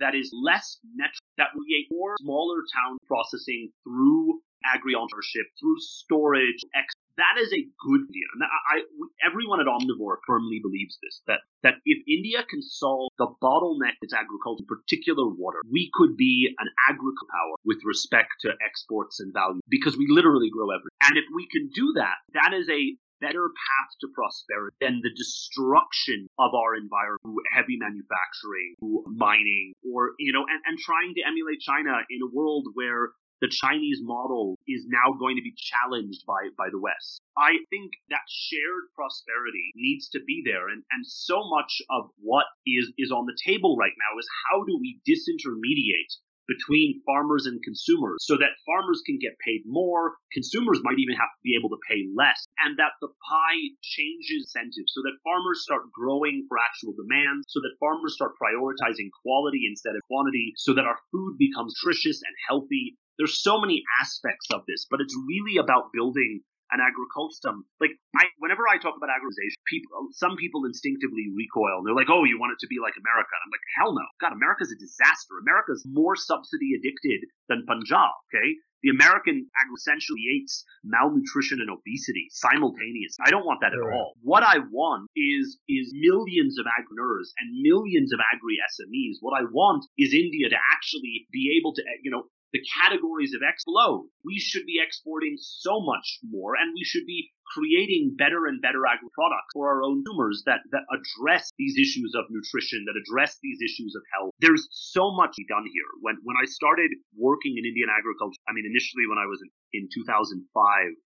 [0.00, 4.40] that is less net that we create more smaller town processing through
[4.74, 8.26] agri-entrepreneurship, through storage, ex- that is a good idea.
[8.34, 8.76] And I, I,
[9.22, 14.14] everyone at Omnivore firmly believes this, that, that if India can solve the bottleneck its
[14.14, 19.32] agriculture, in particular water, we could be an agriculture power with respect to exports and
[19.32, 20.98] value because we literally grow everything.
[21.06, 25.14] And if we can do that, that is a better path to prosperity than the
[25.16, 31.16] destruction of our environment through heavy manufacturing, through mining, or, you know, and, and trying
[31.16, 35.52] to emulate China in a world where the Chinese model is now going to be
[35.56, 37.20] challenged by, by the West.
[37.36, 40.68] I think that shared prosperity needs to be there.
[40.68, 44.64] And, and so much of what is, is on the table right now is how
[44.64, 46.14] do we disintermediate
[46.48, 51.32] between farmers and consumers so that farmers can get paid more, consumers might even have
[51.32, 55.62] to be able to pay less, and that the pie changes incentives so that farmers
[55.62, 60.74] start growing for actual demand, so that farmers start prioritizing quality instead of quantity, so
[60.74, 62.96] that our food becomes nutritious and healthy.
[63.18, 66.40] There's so many aspects of this, but it's really about building
[66.72, 71.84] an agriculture like I whenever I talk about agriculturization, people some people instinctively recoil and
[71.86, 73.32] they're like, Oh, you want it to be like America.
[73.32, 74.06] And I'm like, hell no.
[74.20, 75.36] God, America's a disaster.
[75.40, 78.56] America's more subsidy addicted than Punjab, okay?
[78.84, 83.24] The American agri essentially eats malnutrition and obesity simultaneously.
[83.24, 84.12] I don't want that at all.
[84.20, 89.24] What I want is is millions of agrineurs and millions of agri SMEs.
[89.24, 93.34] What I want is India to actually be able to, eh, you know, the categories
[93.34, 94.06] of explode.
[94.22, 98.86] We should be exporting so much more and we should be creating better and better
[98.86, 103.36] agri products for our own consumers that, that address these issues of nutrition, that address
[103.42, 104.32] these issues of health.
[104.38, 105.90] There's so much done here.
[106.00, 109.84] When, when I started working in Indian agriculture, I mean, initially when I was in,
[109.84, 110.46] in 2005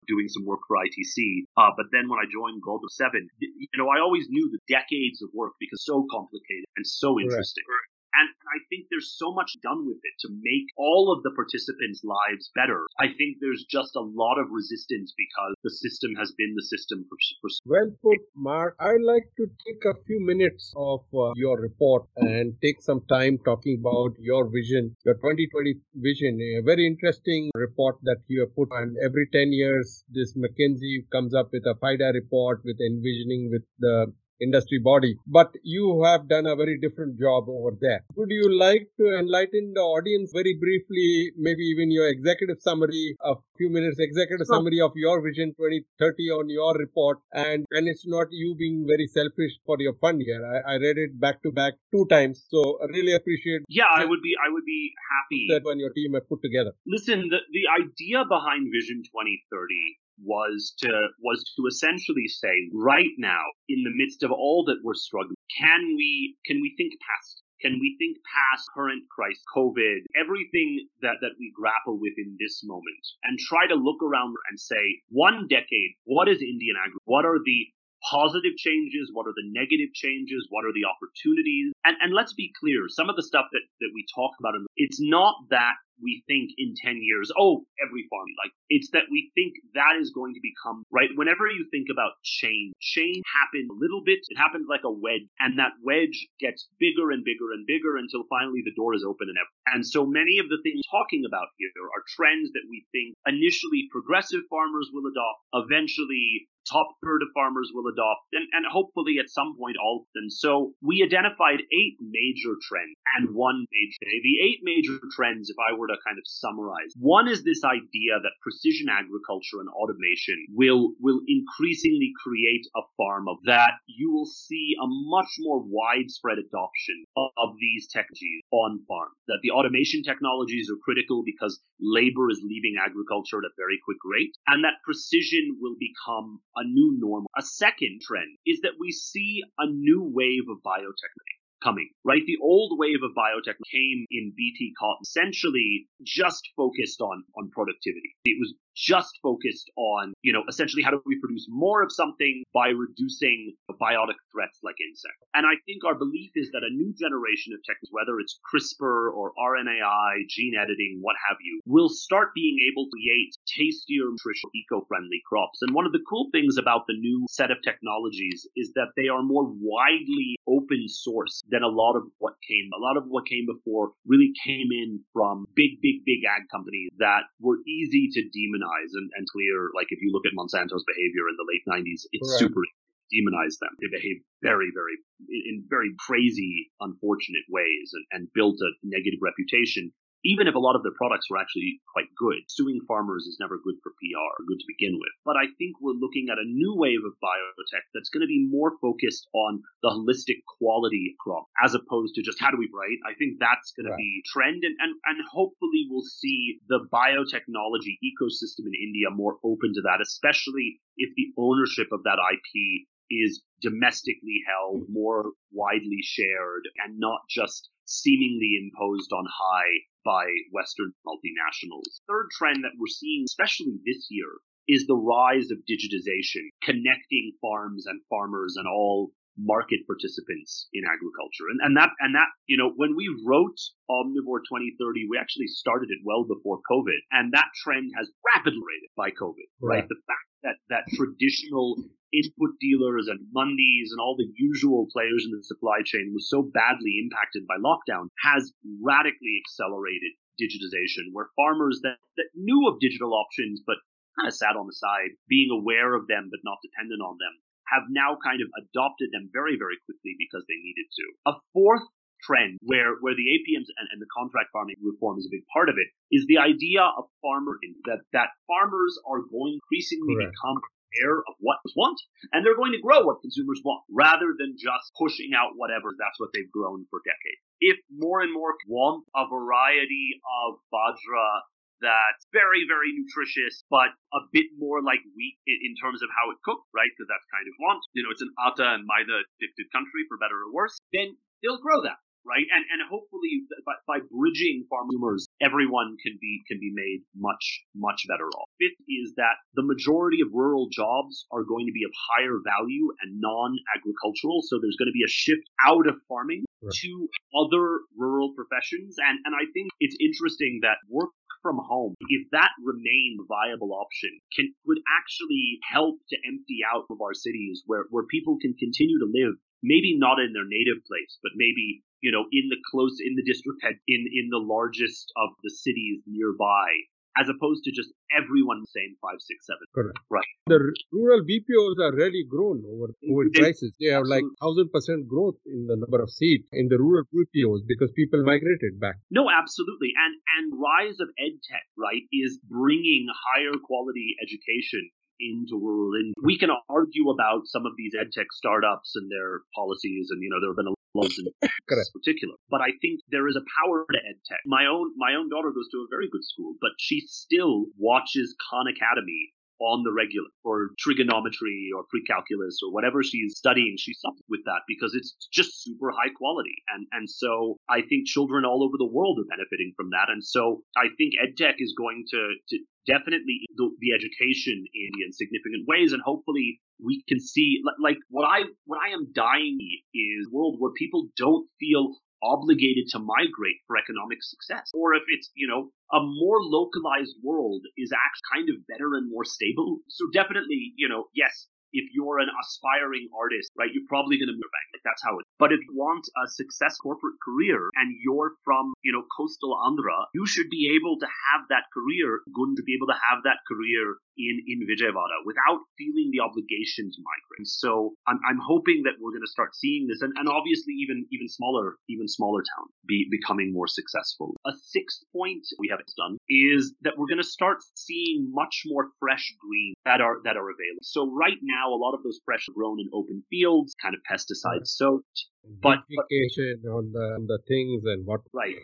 [0.07, 3.09] doing some work for ITC, uh, but then when I joined Global 7,
[3.41, 7.65] you know, I always knew the decades of work because so complicated and so interesting.
[7.65, 7.98] Right.
[8.15, 12.03] And I think there's so much done with it to make all of the participants'
[12.03, 12.85] lives better.
[12.99, 17.05] I think there's just a lot of resistance because the system has been the system
[17.07, 17.17] for.
[17.41, 18.75] for well put, Mark.
[18.79, 23.37] I'd like to take a few minutes of uh, your report and take some time
[23.45, 26.39] talking about your vision, your 2020 vision.
[26.41, 28.69] A very interesting report that you have put.
[28.71, 33.63] And every 10 years, this McKinsey comes up with a FIDA report with envisioning with
[33.79, 35.17] the industry body.
[35.27, 38.03] But you have done a very different job over there.
[38.15, 43.35] Would you like to enlighten the audience very briefly, maybe even your executive summary, a
[43.57, 47.19] few minutes executive summary of your Vision 2030 on your report?
[47.33, 50.41] And, and it's not you being very selfish for your fund here.
[50.45, 52.45] I, I read it back to back two times.
[52.49, 53.61] So I really appreciate.
[53.67, 55.47] Yeah, I would be, I would be happy.
[55.49, 56.71] That when your team have put together.
[56.87, 60.89] Listen, the, the idea behind Vision 2030 was to
[61.21, 65.95] was to essentially say right now in the midst of all that we're struggling can
[65.95, 71.35] we can we think past can we think past current crisis covid everything that that
[71.39, 75.91] we grapple with in this moment and try to look around and say one decade
[76.05, 77.67] what is indian agri what are the
[78.03, 79.11] positive changes?
[79.13, 80.47] What are the negative changes?
[80.49, 81.73] What are the opportunities?
[81.83, 84.99] And, and let's be clear, some of the stuff that, that we talk about, it's
[85.01, 89.55] not that we think in 10 years, oh, every farm, like it's that we think
[89.73, 91.09] that is going to become, right?
[91.15, 94.19] Whenever you think about change, change happens a little bit.
[94.29, 98.23] It happens like a wedge and that wedge gets bigger and bigger and bigger until
[98.29, 99.53] finally the door is open and ever.
[99.75, 103.89] And so many of the things talking about here are trends that we think initially
[103.91, 109.29] progressive farmers will adopt, eventually top third of farmers will adopt, and, and hopefully at
[109.29, 110.05] some point all.
[110.15, 113.97] And so we identified eight major trends and one major.
[114.05, 118.17] The eight major trends, if I were to kind of summarize, one is this idea
[118.21, 123.81] that precision agriculture and automation will will increasingly create a farm of that.
[123.87, 129.09] You will see a much more widespread adoption of, of these technologies on farm.
[129.27, 133.99] That the automation technologies are critical because labor is leaving agriculture at a very quick
[134.05, 137.29] rate, and that precision will become a new normal.
[137.37, 142.21] A second trend is that we see a new wave of biotechnology coming, right?
[142.25, 148.15] The old wave of biotech came in BT cotton, essentially just focused on, on productivity.
[148.25, 152.43] It was just focused on, you know, essentially how do we produce more of something
[152.53, 155.19] by reducing biotic threats like insects.
[155.35, 159.11] And I think our belief is that a new generation of techniques, whether it's CRISPR
[159.11, 164.51] or RNAi, gene editing, what have you, will start being able to create tastier, nutritional,
[164.55, 165.59] eco-friendly crops.
[165.61, 169.07] And one of the cool things about the new set of technologies is that they
[169.07, 172.69] are more widely open source than a lot of what came.
[172.75, 176.89] A lot of what came before really came in from big, big, big ag companies
[176.99, 179.69] that were easy to demonize demonize and, and clear.
[179.75, 182.39] Like if you look at Monsanto's behavior in the late 90s, it's right.
[182.39, 182.61] super
[183.09, 183.73] demonize them.
[183.81, 184.97] They behave very, very,
[185.29, 189.91] in very crazy, unfortunate ways and, and built a negative reputation
[190.23, 192.43] even if a lot of their products were actually quite good.
[192.47, 195.13] Suing farmers is never good for PR, good to begin with.
[195.23, 198.47] But I think we're looking at a new wave of biotech that's going to be
[198.49, 202.99] more focused on the holistic quality crop as opposed to just how do we write.
[203.07, 203.95] I think that's going right.
[203.95, 209.39] to be trend and, and, and hopefully we'll see the biotechnology ecosystem in India more
[209.43, 216.01] open to that, especially if the ownership of that IP is domestically held, more widely
[216.01, 222.01] shared, and not just seemingly imposed on high by Western multinationals.
[222.07, 224.29] Third trend that we're seeing, especially this year,
[224.67, 231.47] is the rise of digitization, connecting farms and farmers and all market participants in agriculture.
[231.51, 233.57] And, and that, and that, you know, when we wrote
[233.89, 236.99] Omnivore 2030, we actually started it well before COVID.
[237.11, 239.81] And that trend has rapidly rated by COVID, right?
[239.81, 239.87] right?
[239.87, 241.79] The fact that, that traditional
[242.11, 246.41] input dealers and mandis and all the usual players in the supply chain was so
[246.41, 253.13] badly impacted by lockdown has radically accelerated digitization where farmers that, that knew of digital
[253.13, 253.77] options but
[254.17, 257.35] kind of sat on the side, being aware of them but not dependent on them,
[257.71, 261.05] have now kind of adopted them very, very quickly because they needed to.
[261.29, 261.85] A fourth
[262.21, 265.71] trend where, where the APMs and, and the contract farming reform is a big part
[265.71, 267.55] of it is the idea of farmer
[267.87, 270.35] that, that farmers are going increasingly Correct.
[270.35, 271.99] become aware of what consumers want,
[272.33, 275.93] and they're going to grow what consumers want, rather than just pushing out whatever.
[275.95, 277.41] That's what they've grown for decades.
[277.61, 281.45] If more and more want a variety of bajra
[281.81, 286.43] that's very, very nutritious, but a bit more like wheat in, terms of how it's
[286.43, 286.89] cooked, right?
[286.91, 287.79] Because that's kind of want.
[287.95, 290.75] You know, it's an atta and maida addicted country, for better or worse.
[290.91, 292.45] Then they'll grow that right?
[292.51, 298.03] And and hopefully by, by bridging farmers, everyone can be can be made much much
[298.07, 298.49] better off.
[298.59, 302.91] Fifth is that the majority of rural jobs are going to be of higher value
[303.01, 306.73] and non-agricultural, so there's going to be a shift out of farming right.
[306.73, 306.91] to
[307.35, 311.11] other rural professions, and and I think it's interesting that work
[311.41, 316.85] from home, if that remained a viable option, can would actually help to empty out
[316.89, 320.83] of our cities where, where people can continue to live, maybe not in their native
[320.85, 324.39] place, but maybe you know, in the close, in the district head, in, in the
[324.39, 326.71] largest of the cities nearby
[327.19, 329.65] as opposed to just everyone saying five, six, seven.
[329.75, 329.99] Correct.
[330.09, 330.31] Right.
[330.47, 330.59] The
[330.91, 333.71] rural BPOs are really grown over COVID They- crisis.
[333.79, 337.61] They have like thousand percent growth in the number of seats in the rural BPOs
[337.67, 338.95] because people migrated back.
[339.11, 339.91] No, absolutely.
[340.05, 344.89] And and rise of edtech, right, is bringing higher quality education
[345.19, 346.13] into rural India.
[346.23, 350.39] We can argue about some of these edtech startups and their policies, and you know
[350.39, 351.25] there have been a lot in
[351.93, 352.35] particular.
[352.49, 354.41] But I think there is a power to edtech.
[354.45, 358.35] My own my own daughter goes to a very good school, but she still watches
[358.49, 363.75] Khan Academy on the regular for trigonometry or pre-calculus or whatever she's studying.
[363.77, 366.55] She's up with that because it's just super high quality.
[366.73, 370.07] And and so i think children all over the world are benefiting from that.
[370.09, 372.19] And so i think edtech is going to
[372.49, 372.55] to
[372.87, 378.25] definitely the, the education in, in significant ways and hopefully we can see like what
[378.25, 379.57] i what i am dying
[379.93, 384.69] is a world where people don't feel obligated to migrate for economic success.
[384.73, 389.09] Or if it's, you know, a more localized world is actually kind of better and
[389.09, 389.79] more stable.
[389.87, 394.37] So definitely, you know, yes, if you're an aspiring artist, right, you're probably going to
[394.37, 394.67] move back.
[394.73, 395.25] Like that's how it.
[395.37, 400.09] But if you want a success corporate career and you're from, you know, coastal Andhra,
[400.13, 403.41] you should be able to have that career, going to be able to have that
[403.47, 407.39] career in in Vijayawada without feeling the obligation to migrate.
[407.39, 410.73] And So I'm I'm hoping that we're going to start seeing this, and, and obviously
[410.83, 414.35] even even smaller even smaller towns be becoming more successful.
[414.45, 418.91] A sixth point we haven't done is that we're going to start seeing much more
[418.99, 420.83] fresh green that are that are available.
[420.83, 424.65] So right now, a lot of those fresh grown in open fields, kind of pesticide
[424.65, 425.27] soaked.
[425.61, 426.05] But- but-
[426.69, 428.55] on the on the things and what Right,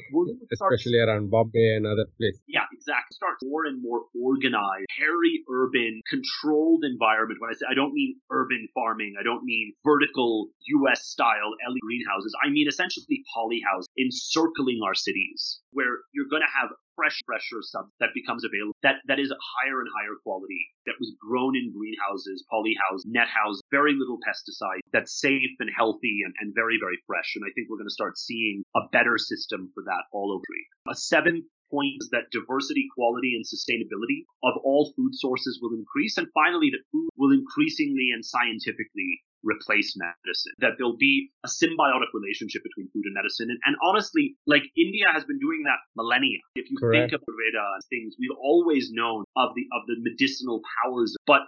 [0.53, 2.41] start especially around Bombay and other places.
[2.47, 3.15] Yeah, exactly.
[3.15, 7.39] Start more and more organized, peri-urban, controlled environment.
[7.41, 11.05] When I say I don't mean urban farming, I don't mean vertical U.S.
[11.07, 12.35] style LED greenhouses.
[12.43, 17.85] I mean essentially polyhouse encircling our cities, where you're going to have fresh, fresher stuff
[17.99, 22.45] that becomes available that that is higher and higher quality, that was grown in greenhouses,
[22.49, 27.33] polyhouse, net house, very little pesticide, that's safe and healthy and, and very, very fresh.
[27.35, 30.43] And I think we're going to start seeing a better system for that all over.
[30.89, 36.17] A seventh point is that diversity, quality, and sustainability of all food sources will increase.
[36.17, 40.53] And finally, that food will increasingly and scientifically replace medicine.
[40.59, 43.47] That there'll be a symbiotic relationship between food and medicine.
[43.49, 46.41] And, and honestly, like India has been doing that millennia.
[46.55, 47.11] If you Correct.
[47.11, 51.15] think of Ayurveda and things, we've always known of the of the medicinal powers.
[51.25, 51.41] But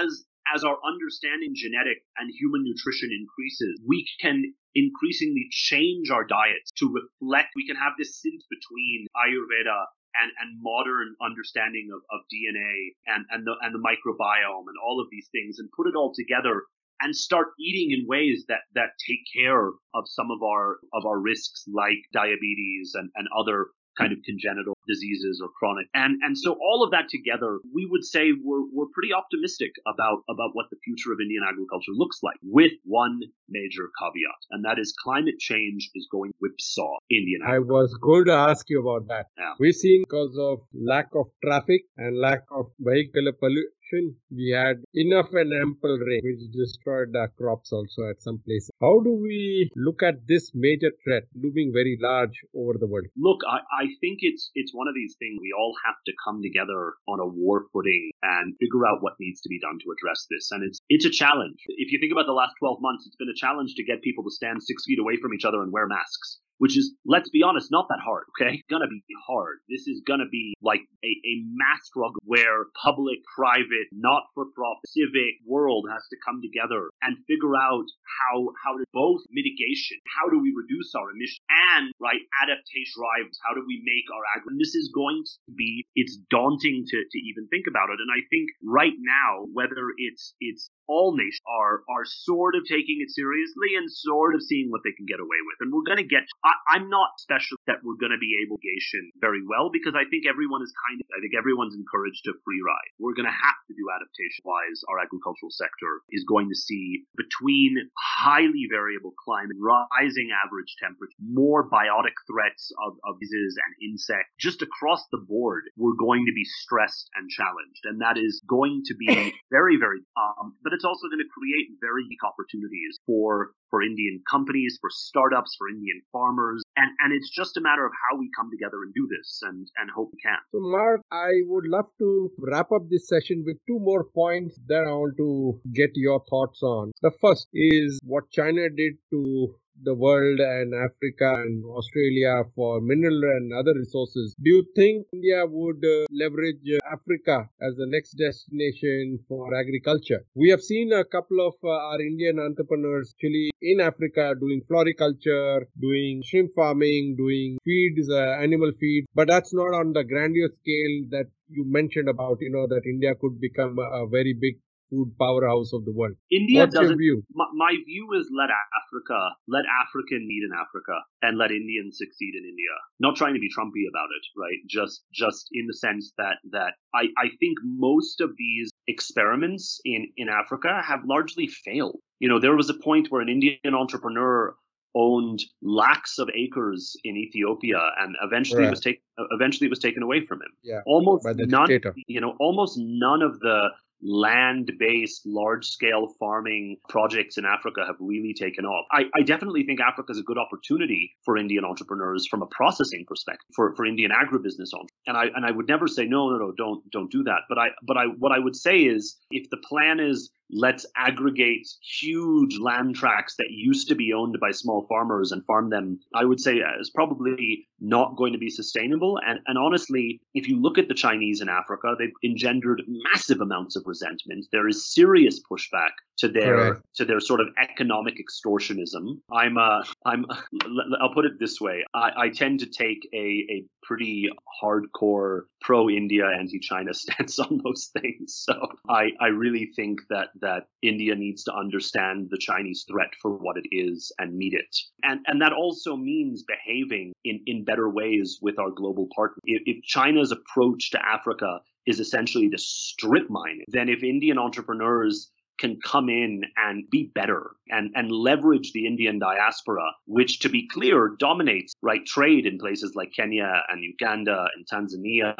[0.00, 0.24] as
[0.54, 6.90] as our understanding genetic and human nutrition increases, we can increasingly change our diets to
[6.90, 7.50] reflect.
[7.54, 9.78] We can have this synth between Ayurveda
[10.18, 15.00] and, and modern understanding of, of DNA and, and the and the microbiome and all
[15.00, 16.66] of these things and put it all together
[17.00, 21.18] and start eating in ways that, that take care of some of our of our
[21.18, 23.66] risks like diabetes and, and other
[23.98, 28.04] kind of congenital diseases or chronic and and so all of that together we would
[28.04, 32.38] say we're we're pretty optimistic about about what the future of Indian agriculture looks like
[32.42, 37.96] with one major caveat and that is climate change is going whipsaw Indian I was
[38.00, 39.26] going to ask you about that.
[39.38, 39.54] Yeah.
[39.58, 45.28] We're seeing because of lack of traffic and lack of vehicular pollution, we had enough
[45.32, 48.70] and ample rain, which destroyed our crops also at some places.
[48.80, 53.06] How do we look at this major threat looming very large over the world?
[53.16, 56.40] Look, I, I think it's it's one of these things we all have to come
[56.40, 60.24] together on a war footing and figure out what needs to be done to address
[60.32, 60.48] this.
[60.48, 61.60] And it's it's a challenge.
[61.68, 64.24] If you think about the last 12 months, it's been a challenge to get people
[64.24, 66.40] to stand six feet away from each other and wear masks.
[66.60, 68.60] Which is, let's be honest, not that hard, okay?
[68.60, 69.64] It's Gonna be hard.
[69.72, 74.84] This is gonna be like a, a mass struggle where public, private, not for profit,
[74.92, 80.28] civic world has to come together and figure out how, how to both mitigation, how
[80.28, 81.40] do we reduce our emissions
[81.72, 85.52] and, right, adaptation drives, how do we make our agri, and this is going to
[85.56, 87.98] be, it's daunting to, to even think about it.
[88.02, 93.00] And I think right now, whether it's, it's all nations are, are sort of taking
[93.00, 95.58] it seriously and sort of seeing what they can get away with.
[95.64, 98.90] And we're gonna get, I, I'm not special that we're gonna be able to engage
[99.22, 102.62] very well because I think everyone is kind of, I think everyone's encouraged to free
[102.64, 102.90] ride.
[102.98, 104.82] We're gonna have to do adaptation wise.
[104.90, 111.68] Our agricultural sector is going to see between highly variable climate, rising average temperature, more
[111.68, 116.44] biotic threats of, of diseases and insects, just across the board, we're going to be
[116.44, 117.84] stressed and challenged.
[117.84, 119.06] And that is going to be
[119.50, 124.22] very, very, um, but it's also going to create very unique opportunities for, for Indian
[124.28, 126.39] companies, for startups, for Indian farmers.
[126.76, 129.66] And, and it's just a matter of how we come together and do this and,
[129.76, 130.38] and hope we can.
[130.52, 134.84] So, Mark, I would love to wrap up this session with two more points that
[134.86, 136.92] I want to get your thoughts on.
[137.02, 143.22] The first is what China did to the world and Africa and Australia for mineral
[143.36, 144.34] and other resources.
[144.42, 150.24] Do you think India would uh, leverage uh, Africa as the next destination for agriculture?
[150.34, 155.66] We have seen a couple of uh, our Indian entrepreneurs actually in Africa doing floriculture,
[155.80, 161.04] doing shrimp farming, doing feeds, uh, animal feed, but that's not on the grandiose scale
[161.10, 164.58] that you mentioned about, you know, that India could become a, a very big
[164.90, 166.16] food powerhouse of the world.
[166.30, 166.90] India What's doesn't.
[166.90, 167.24] your view?
[167.32, 169.18] My, my view is let Africa,
[169.48, 172.74] let Africa lead in Africa, and let Indians succeed in India.
[172.98, 174.58] Not trying to be Trumpy about it, right?
[174.68, 180.08] Just, just in the sense that that I, I think most of these experiments in
[180.16, 182.00] in Africa have largely failed.
[182.18, 184.54] You know, there was a point where an Indian entrepreneur
[184.94, 189.02] owned lakhs of acres in Ethiopia, and eventually it was taken.
[189.30, 190.50] Eventually, it was taken away from him.
[190.62, 191.68] Yeah, almost by the none.
[191.68, 191.94] dictator.
[192.06, 193.68] You know, almost none of the
[194.02, 198.86] land-based, large-scale farming projects in Africa have really taken off.
[198.92, 203.04] I, I definitely think Africa is a good opportunity for Indian entrepreneurs from a processing
[203.06, 204.90] perspective, for, for Indian agribusiness owners.
[205.06, 207.40] And I and I would never say no, no, no, don't don't do that.
[207.48, 211.66] But I but I what I would say is if the plan is let's aggregate
[212.00, 216.24] huge land tracts that used to be owned by small farmers and farm them, I
[216.24, 219.18] would say is probably not going to be sustainable.
[219.26, 223.76] And, and honestly, if you look at the Chinese in Africa, they've engendered massive amounts
[223.76, 224.46] of resentment.
[224.52, 226.82] There is serious pushback to their Correct.
[226.96, 229.18] to their sort of economic extortionism.
[229.32, 230.26] I'm uh, I'm
[231.00, 231.84] I'll put it this way.
[231.94, 234.28] I, I tend to take a, a pretty
[234.62, 238.40] hardcore pro-India, anti-China stance on most things.
[238.44, 238.54] So
[238.88, 243.56] I, I really think that that India needs to understand the Chinese threat for what
[243.56, 244.76] it is and meet it.
[245.02, 249.38] And and that also means behaving in, in better ways with our global partners.
[249.44, 255.30] If, if China's approach to Africa is essentially to strip mining, then if Indian entrepreneurs
[255.60, 260.66] can come in and be better and, and leverage the Indian diaspora, which to be
[260.72, 265.34] clear dominates right trade in places like Kenya and Uganda and Tanzania,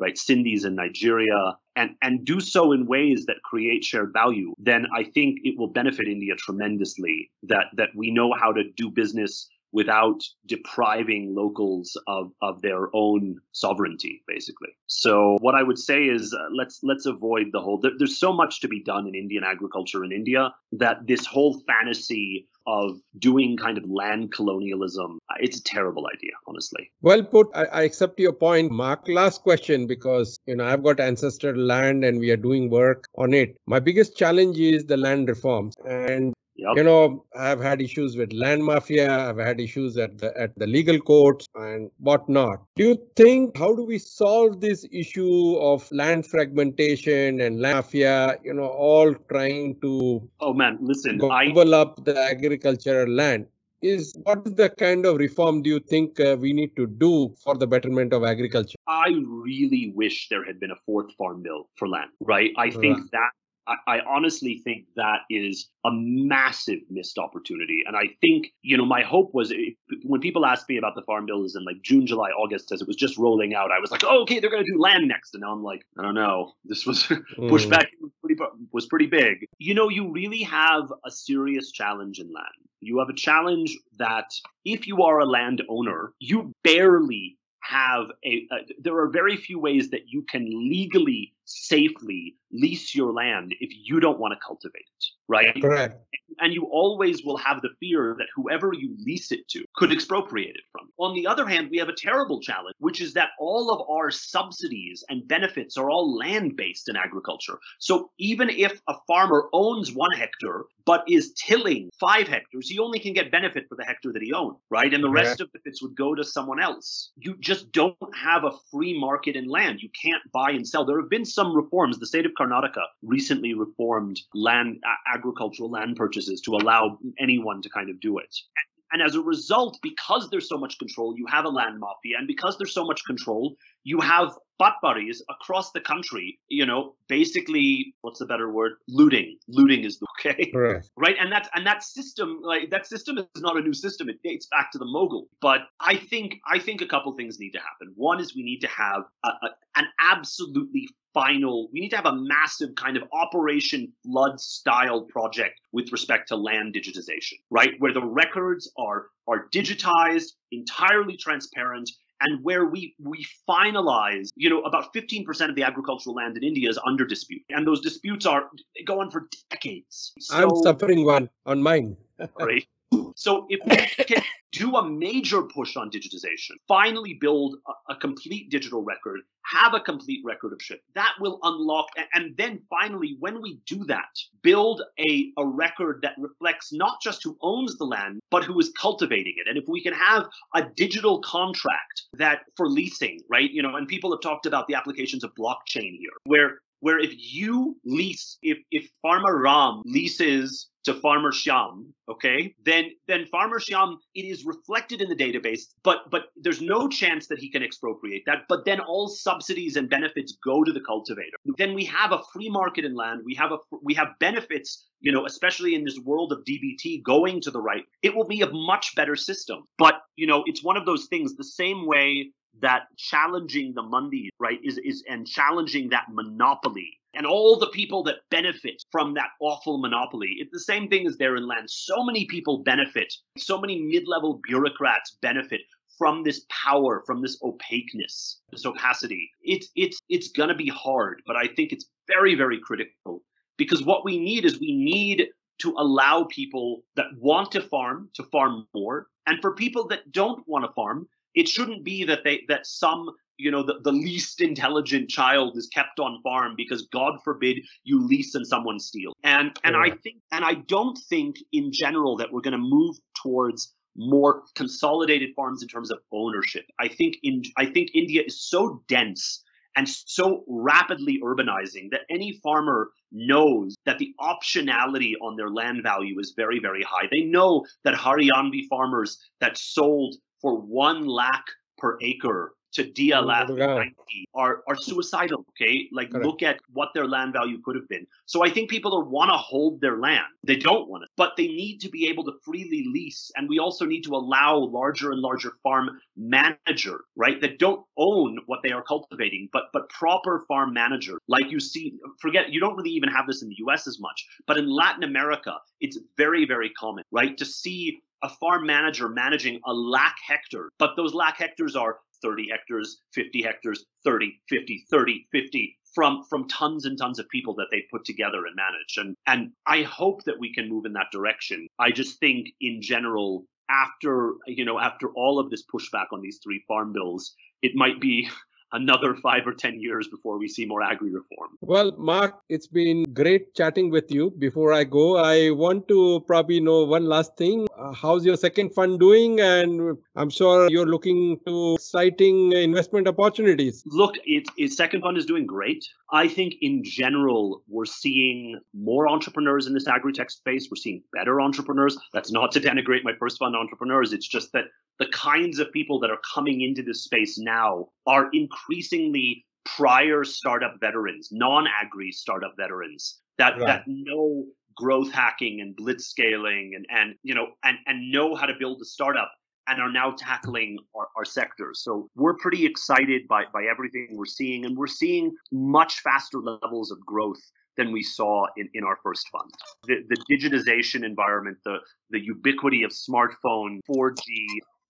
[0.00, 4.86] right, Sindhis in Nigeria, and, and do so in ways that create shared value, then
[4.96, 9.48] I think it will benefit India tremendously that that we know how to do business
[9.72, 14.70] without depriving locals of, of their own sovereignty basically.
[14.86, 18.32] So what i would say is uh, let's let's avoid the whole there, there's so
[18.32, 23.56] much to be done in indian agriculture in india that this whole fantasy of doing
[23.56, 27.48] kind of land colonialism uh, it's a terrible idea honestly Well put.
[27.54, 29.08] I, I accept your point, Mark.
[29.08, 33.34] Last question because you know I've got ancestral land and we are doing work on
[33.34, 33.56] it.
[33.66, 36.76] My biggest challenge is the land reforms, and Yep.
[36.76, 39.10] you know I've had issues with land mafia.
[39.28, 42.64] I've had issues at the at the legal courts and whatnot.
[42.76, 48.36] Do you think how do we solve this issue of land fragmentation and land mafia?
[48.44, 49.94] You know, all trying to
[50.40, 53.46] oh man listen i gobble up the agricultural land
[53.82, 57.34] is what is the kind of reform do you think uh, we need to do
[57.42, 61.68] for the betterment of agriculture I really wish there had been a fourth farm bill
[61.76, 62.50] for land, right?
[62.58, 63.10] I think Right.
[63.12, 63.30] that,
[63.66, 67.82] I, I honestly think that is a massive missed opportunity.
[67.86, 71.02] And I think, you know, my hope was if, when people asked me about the
[71.02, 73.90] farm bills in like June, July, August, as it was just rolling out, I was
[73.90, 75.34] like, oh, okay, they're going to do land next.
[75.34, 76.52] And now I'm like, I don't know.
[76.64, 77.02] This was
[77.38, 78.40] pushback was pretty,
[78.72, 79.46] was pretty big.
[79.58, 82.46] You know, you really have a serious challenge in land.
[82.80, 84.30] You have a challenge that
[84.64, 89.90] if you are a landowner, you barely have a, uh, there are very few ways
[89.90, 95.04] that you can legally safely lease your land if you don't want to cultivate it
[95.28, 95.96] right correct
[96.38, 100.56] and you always will have the fear that whoever you lease it to could expropriate
[100.56, 100.86] it from.
[100.86, 101.04] you.
[101.04, 104.10] On the other hand, we have a terrible challenge, which is that all of our
[104.10, 107.58] subsidies and benefits are all land based in agriculture.
[107.78, 112.98] So even if a farmer owns one hectare but is tilling five hectares, he only
[112.98, 114.92] can get benefit for the hectare that he owns, right?
[114.92, 117.10] And the rest of the benefits would go to someone else.
[117.16, 119.80] You just don't have a free market in land.
[119.82, 120.84] You can't buy and sell.
[120.84, 121.98] There have been some reforms.
[121.98, 124.82] The state of Karnataka recently reformed land
[125.14, 128.34] agricultural land purchases to allow anyone to kind of do it.
[128.92, 132.26] And as a result, because there's so much control, you have a land mafia, and
[132.26, 136.38] because there's so much control, you have patwaris across the country.
[136.48, 138.72] You know, basically, what's the better word?
[138.88, 139.38] Looting.
[139.48, 143.42] Looting is the okay correct right and that's and that system like that system is
[143.42, 146.80] not a new system it dates back to the Mughal but i think i think
[146.80, 149.86] a couple things need to happen one is we need to have a, a, an
[150.00, 155.90] absolutely final we need to have a massive kind of operation flood style project with
[155.92, 161.90] respect to land digitization right where the records are are digitized entirely transparent
[162.20, 166.68] and where we we finalize, you know, about 15% of the agricultural land in India
[166.68, 170.12] is under dispute, and those disputes are they go on for decades.
[170.30, 171.96] i'm suffering one on mine
[172.38, 172.66] right?
[172.92, 174.22] So, so if we can
[174.52, 179.80] do a major push on digitization, finally build a, a, complete digital record, have a
[179.80, 181.86] complete record of shit, that will unlock.
[181.96, 184.08] And, and then finally, when we do that,
[184.42, 188.72] build a, a record that reflects not just who owns the land, but who is
[188.76, 189.48] cultivating it.
[189.48, 193.50] And if we can have a digital contract that for leasing, right?
[193.50, 197.12] You know, and people have talked about the applications of blockchain here, where where if
[197.16, 203.96] you lease, if if Farmer Ram leases to Farmer Shyam, okay, then then Farmer Shyam,
[204.14, 208.22] it is reflected in the database, but but there's no chance that he can expropriate
[208.26, 208.44] that.
[208.48, 211.36] But then all subsidies and benefits go to the cultivator.
[211.58, 213.20] Then we have a free market in land.
[213.24, 217.40] We have a we have benefits, you know, especially in this world of DBT going
[217.42, 217.84] to the right.
[218.02, 219.64] It will be a much better system.
[219.78, 221.34] But you know, it's one of those things.
[221.34, 227.26] The same way that challenging the mandi, right, is is and challenging that monopoly and
[227.26, 230.36] all the people that benefit from that awful monopoly.
[230.38, 231.68] It's the same thing as there in land.
[231.68, 235.60] So many people benefit, so many mid-level bureaucrats benefit
[235.98, 239.30] from this power, from this opaqueness, this opacity.
[239.42, 243.22] It's it's it's gonna be hard, but I think it's very, very critical
[243.56, 245.28] because what we need is we need
[245.60, 249.08] to allow people that want to farm to farm more.
[249.26, 253.10] And for people that don't want to farm, it shouldn't be that they that some
[253.36, 258.06] you know the, the least intelligent child is kept on farm because god forbid you
[258.06, 259.82] lease and someone steals and and yeah.
[259.82, 264.42] i think and i don't think in general that we're going to move towards more
[264.54, 269.42] consolidated farms in terms of ownership i think in i think india is so dense
[269.76, 276.18] and so rapidly urbanizing that any farmer knows that the optionality on their land value
[276.18, 277.06] is very, very high.
[277.10, 281.44] They know that Haryanvi farmers that sold for one lakh
[281.78, 283.84] per acre to DLF oh,
[284.34, 285.44] are, are suicidal.
[285.50, 285.88] Okay.
[285.92, 286.26] Like Correct.
[286.26, 288.06] look at what their land value could have been.
[288.26, 290.26] So I think people want to hold their land.
[290.44, 293.30] They don't want it, but they need to be able to freely lease.
[293.36, 297.40] And we also need to allow larger and larger farm manager, right?
[297.40, 301.18] That don't own what they are cultivating, but, but proper farm manager.
[301.28, 304.26] Like you see, forget, you don't really even have this in the US as much,
[304.46, 307.36] but in Latin America, it's very, very common, right?
[307.36, 312.48] To see a farm manager managing a lakh hectare, but those lakh hectares are 30
[312.50, 317.66] hectares, 50 hectares, 30, 50, 30, 50 from from tons and tons of people that
[317.70, 318.96] they put together and manage.
[318.96, 321.66] And and I hope that we can move in that direction.
[321.78, 326.40] I just think in general after you know after all of this pushback on these
[326.42, 328.28] three farm bills, it might be
[328.72, 331.50] another five or 10 years before we see more agri reform.
[331.60, 334.30] Well, Mark, it's been great chatting with you.
[334.38, 337.66] Before I go, I want to probably know one last thing.
[337.78, 339.40] Uh, how's your second fund doing?
[339.40, 343.82] And I'm sure you're looking to exciting investment opportunities.
[343.86, 345.84] Look, its, its second fund is doing great.
[346.12, 350.68] I think in general, we're seeing more entrepreneurs in this agri tech space.
[350.70, 351.96] We're seeing better entrepreneurs.
[352.12, 354.12] That's not to denigrate my first fund entrepreneurs.
[354.12, 354.64] It's just that
[355.00, 358.59] the kinds of people that are coming into this space now are increasingly
[359.64, 363.66] prior startup veterans, non-agri startup veterans that right.
[363.66, 364.44] that know
[364.76, 368.80] growth hacking and blitz scaling and and you know and and know how to build
[368.80, 369.30] a startup
[369.68, 371.82] and are now tackling our, our sectors.
[371.82, 376.90] So we're pretty excited by by everything we're seeing, and we're seeing much faster levels
[376.90, 377.40] of growth
[377.76, 379.50] than we saw in, in our first fund.
[379.84, 381.78] The, the digitization environment, the
[382.10, 384.24] the ubiquity of smartphone, 4G,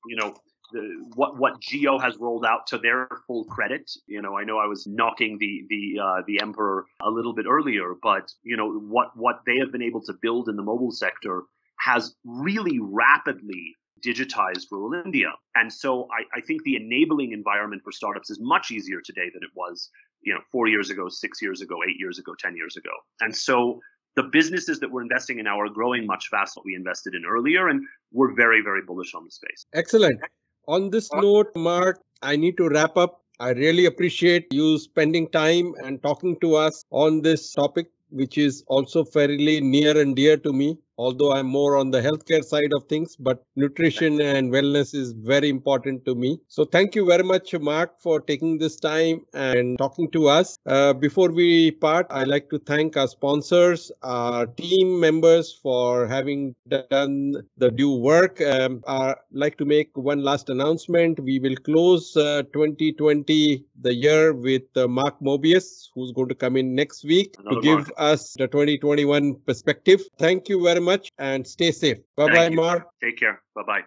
[0.06, 0.34] you know,
[0.72, 3.90] the, what what Jio has rolled out to their full credit.
[4.06, 7.46] You know, I know I was knocking the the uh, the emperor a little bit
[7.48, 10.92] earlier, but you know what what they have been able to build in the mobile
[10.92, 11.42] sector
[11.78, 15.28] has really rapidly digitized rural India.
[15.54, 19.42] And so I, I think the enabling environment for startups is much easier today than
[19.42, 19.90] it was,
[20.22, 22.90] you know, four years ago, six years ago, eight years ago, ten years ago.
[23.20, 23.80] And so
[24.16, 27.24] the businesses that we're investing in now are growing much faster than we invested in
[27.24, 29.64] earlier, and we're very, very bullish on the space.
[29.72, 30.20] Excellent.
[30.68, 33.22] On this note, Mark, I need to wrap up.
[33.38, 38.62] I really appreciate you spending time and talking to us on this topic, which is
[38.66, 42.84] also fairly near and dear to me although I'm more on the healthcare side of
[42.92, 46.30] things, but nutrition and wellness is very important to me.
[46.48, 50.58] So thank you very much, Mark, for taking this time and talking to us.
[50.66, 56.54] Uh, before we part, I'd like to thank our sponsors, our team members for having
[56.68, 58.40] done the due work.
[58.42, 61.18] Um, I'd like to make one last announcement.
[61.20, 66.56] We will close uh, 2020 the year with uh, Mark Mobius, who's going to come
[66.56, 67.92] in next week Another to give Mark.
[67.96, 70.02] us the 2021 perspective.
[70.18, 71.98] Thank you very much and stay safe.
[72.16, 72.82] Bye bye, Mark.
[73.02, 73.36] Take care.
[73.54, 73.84] Bye bye.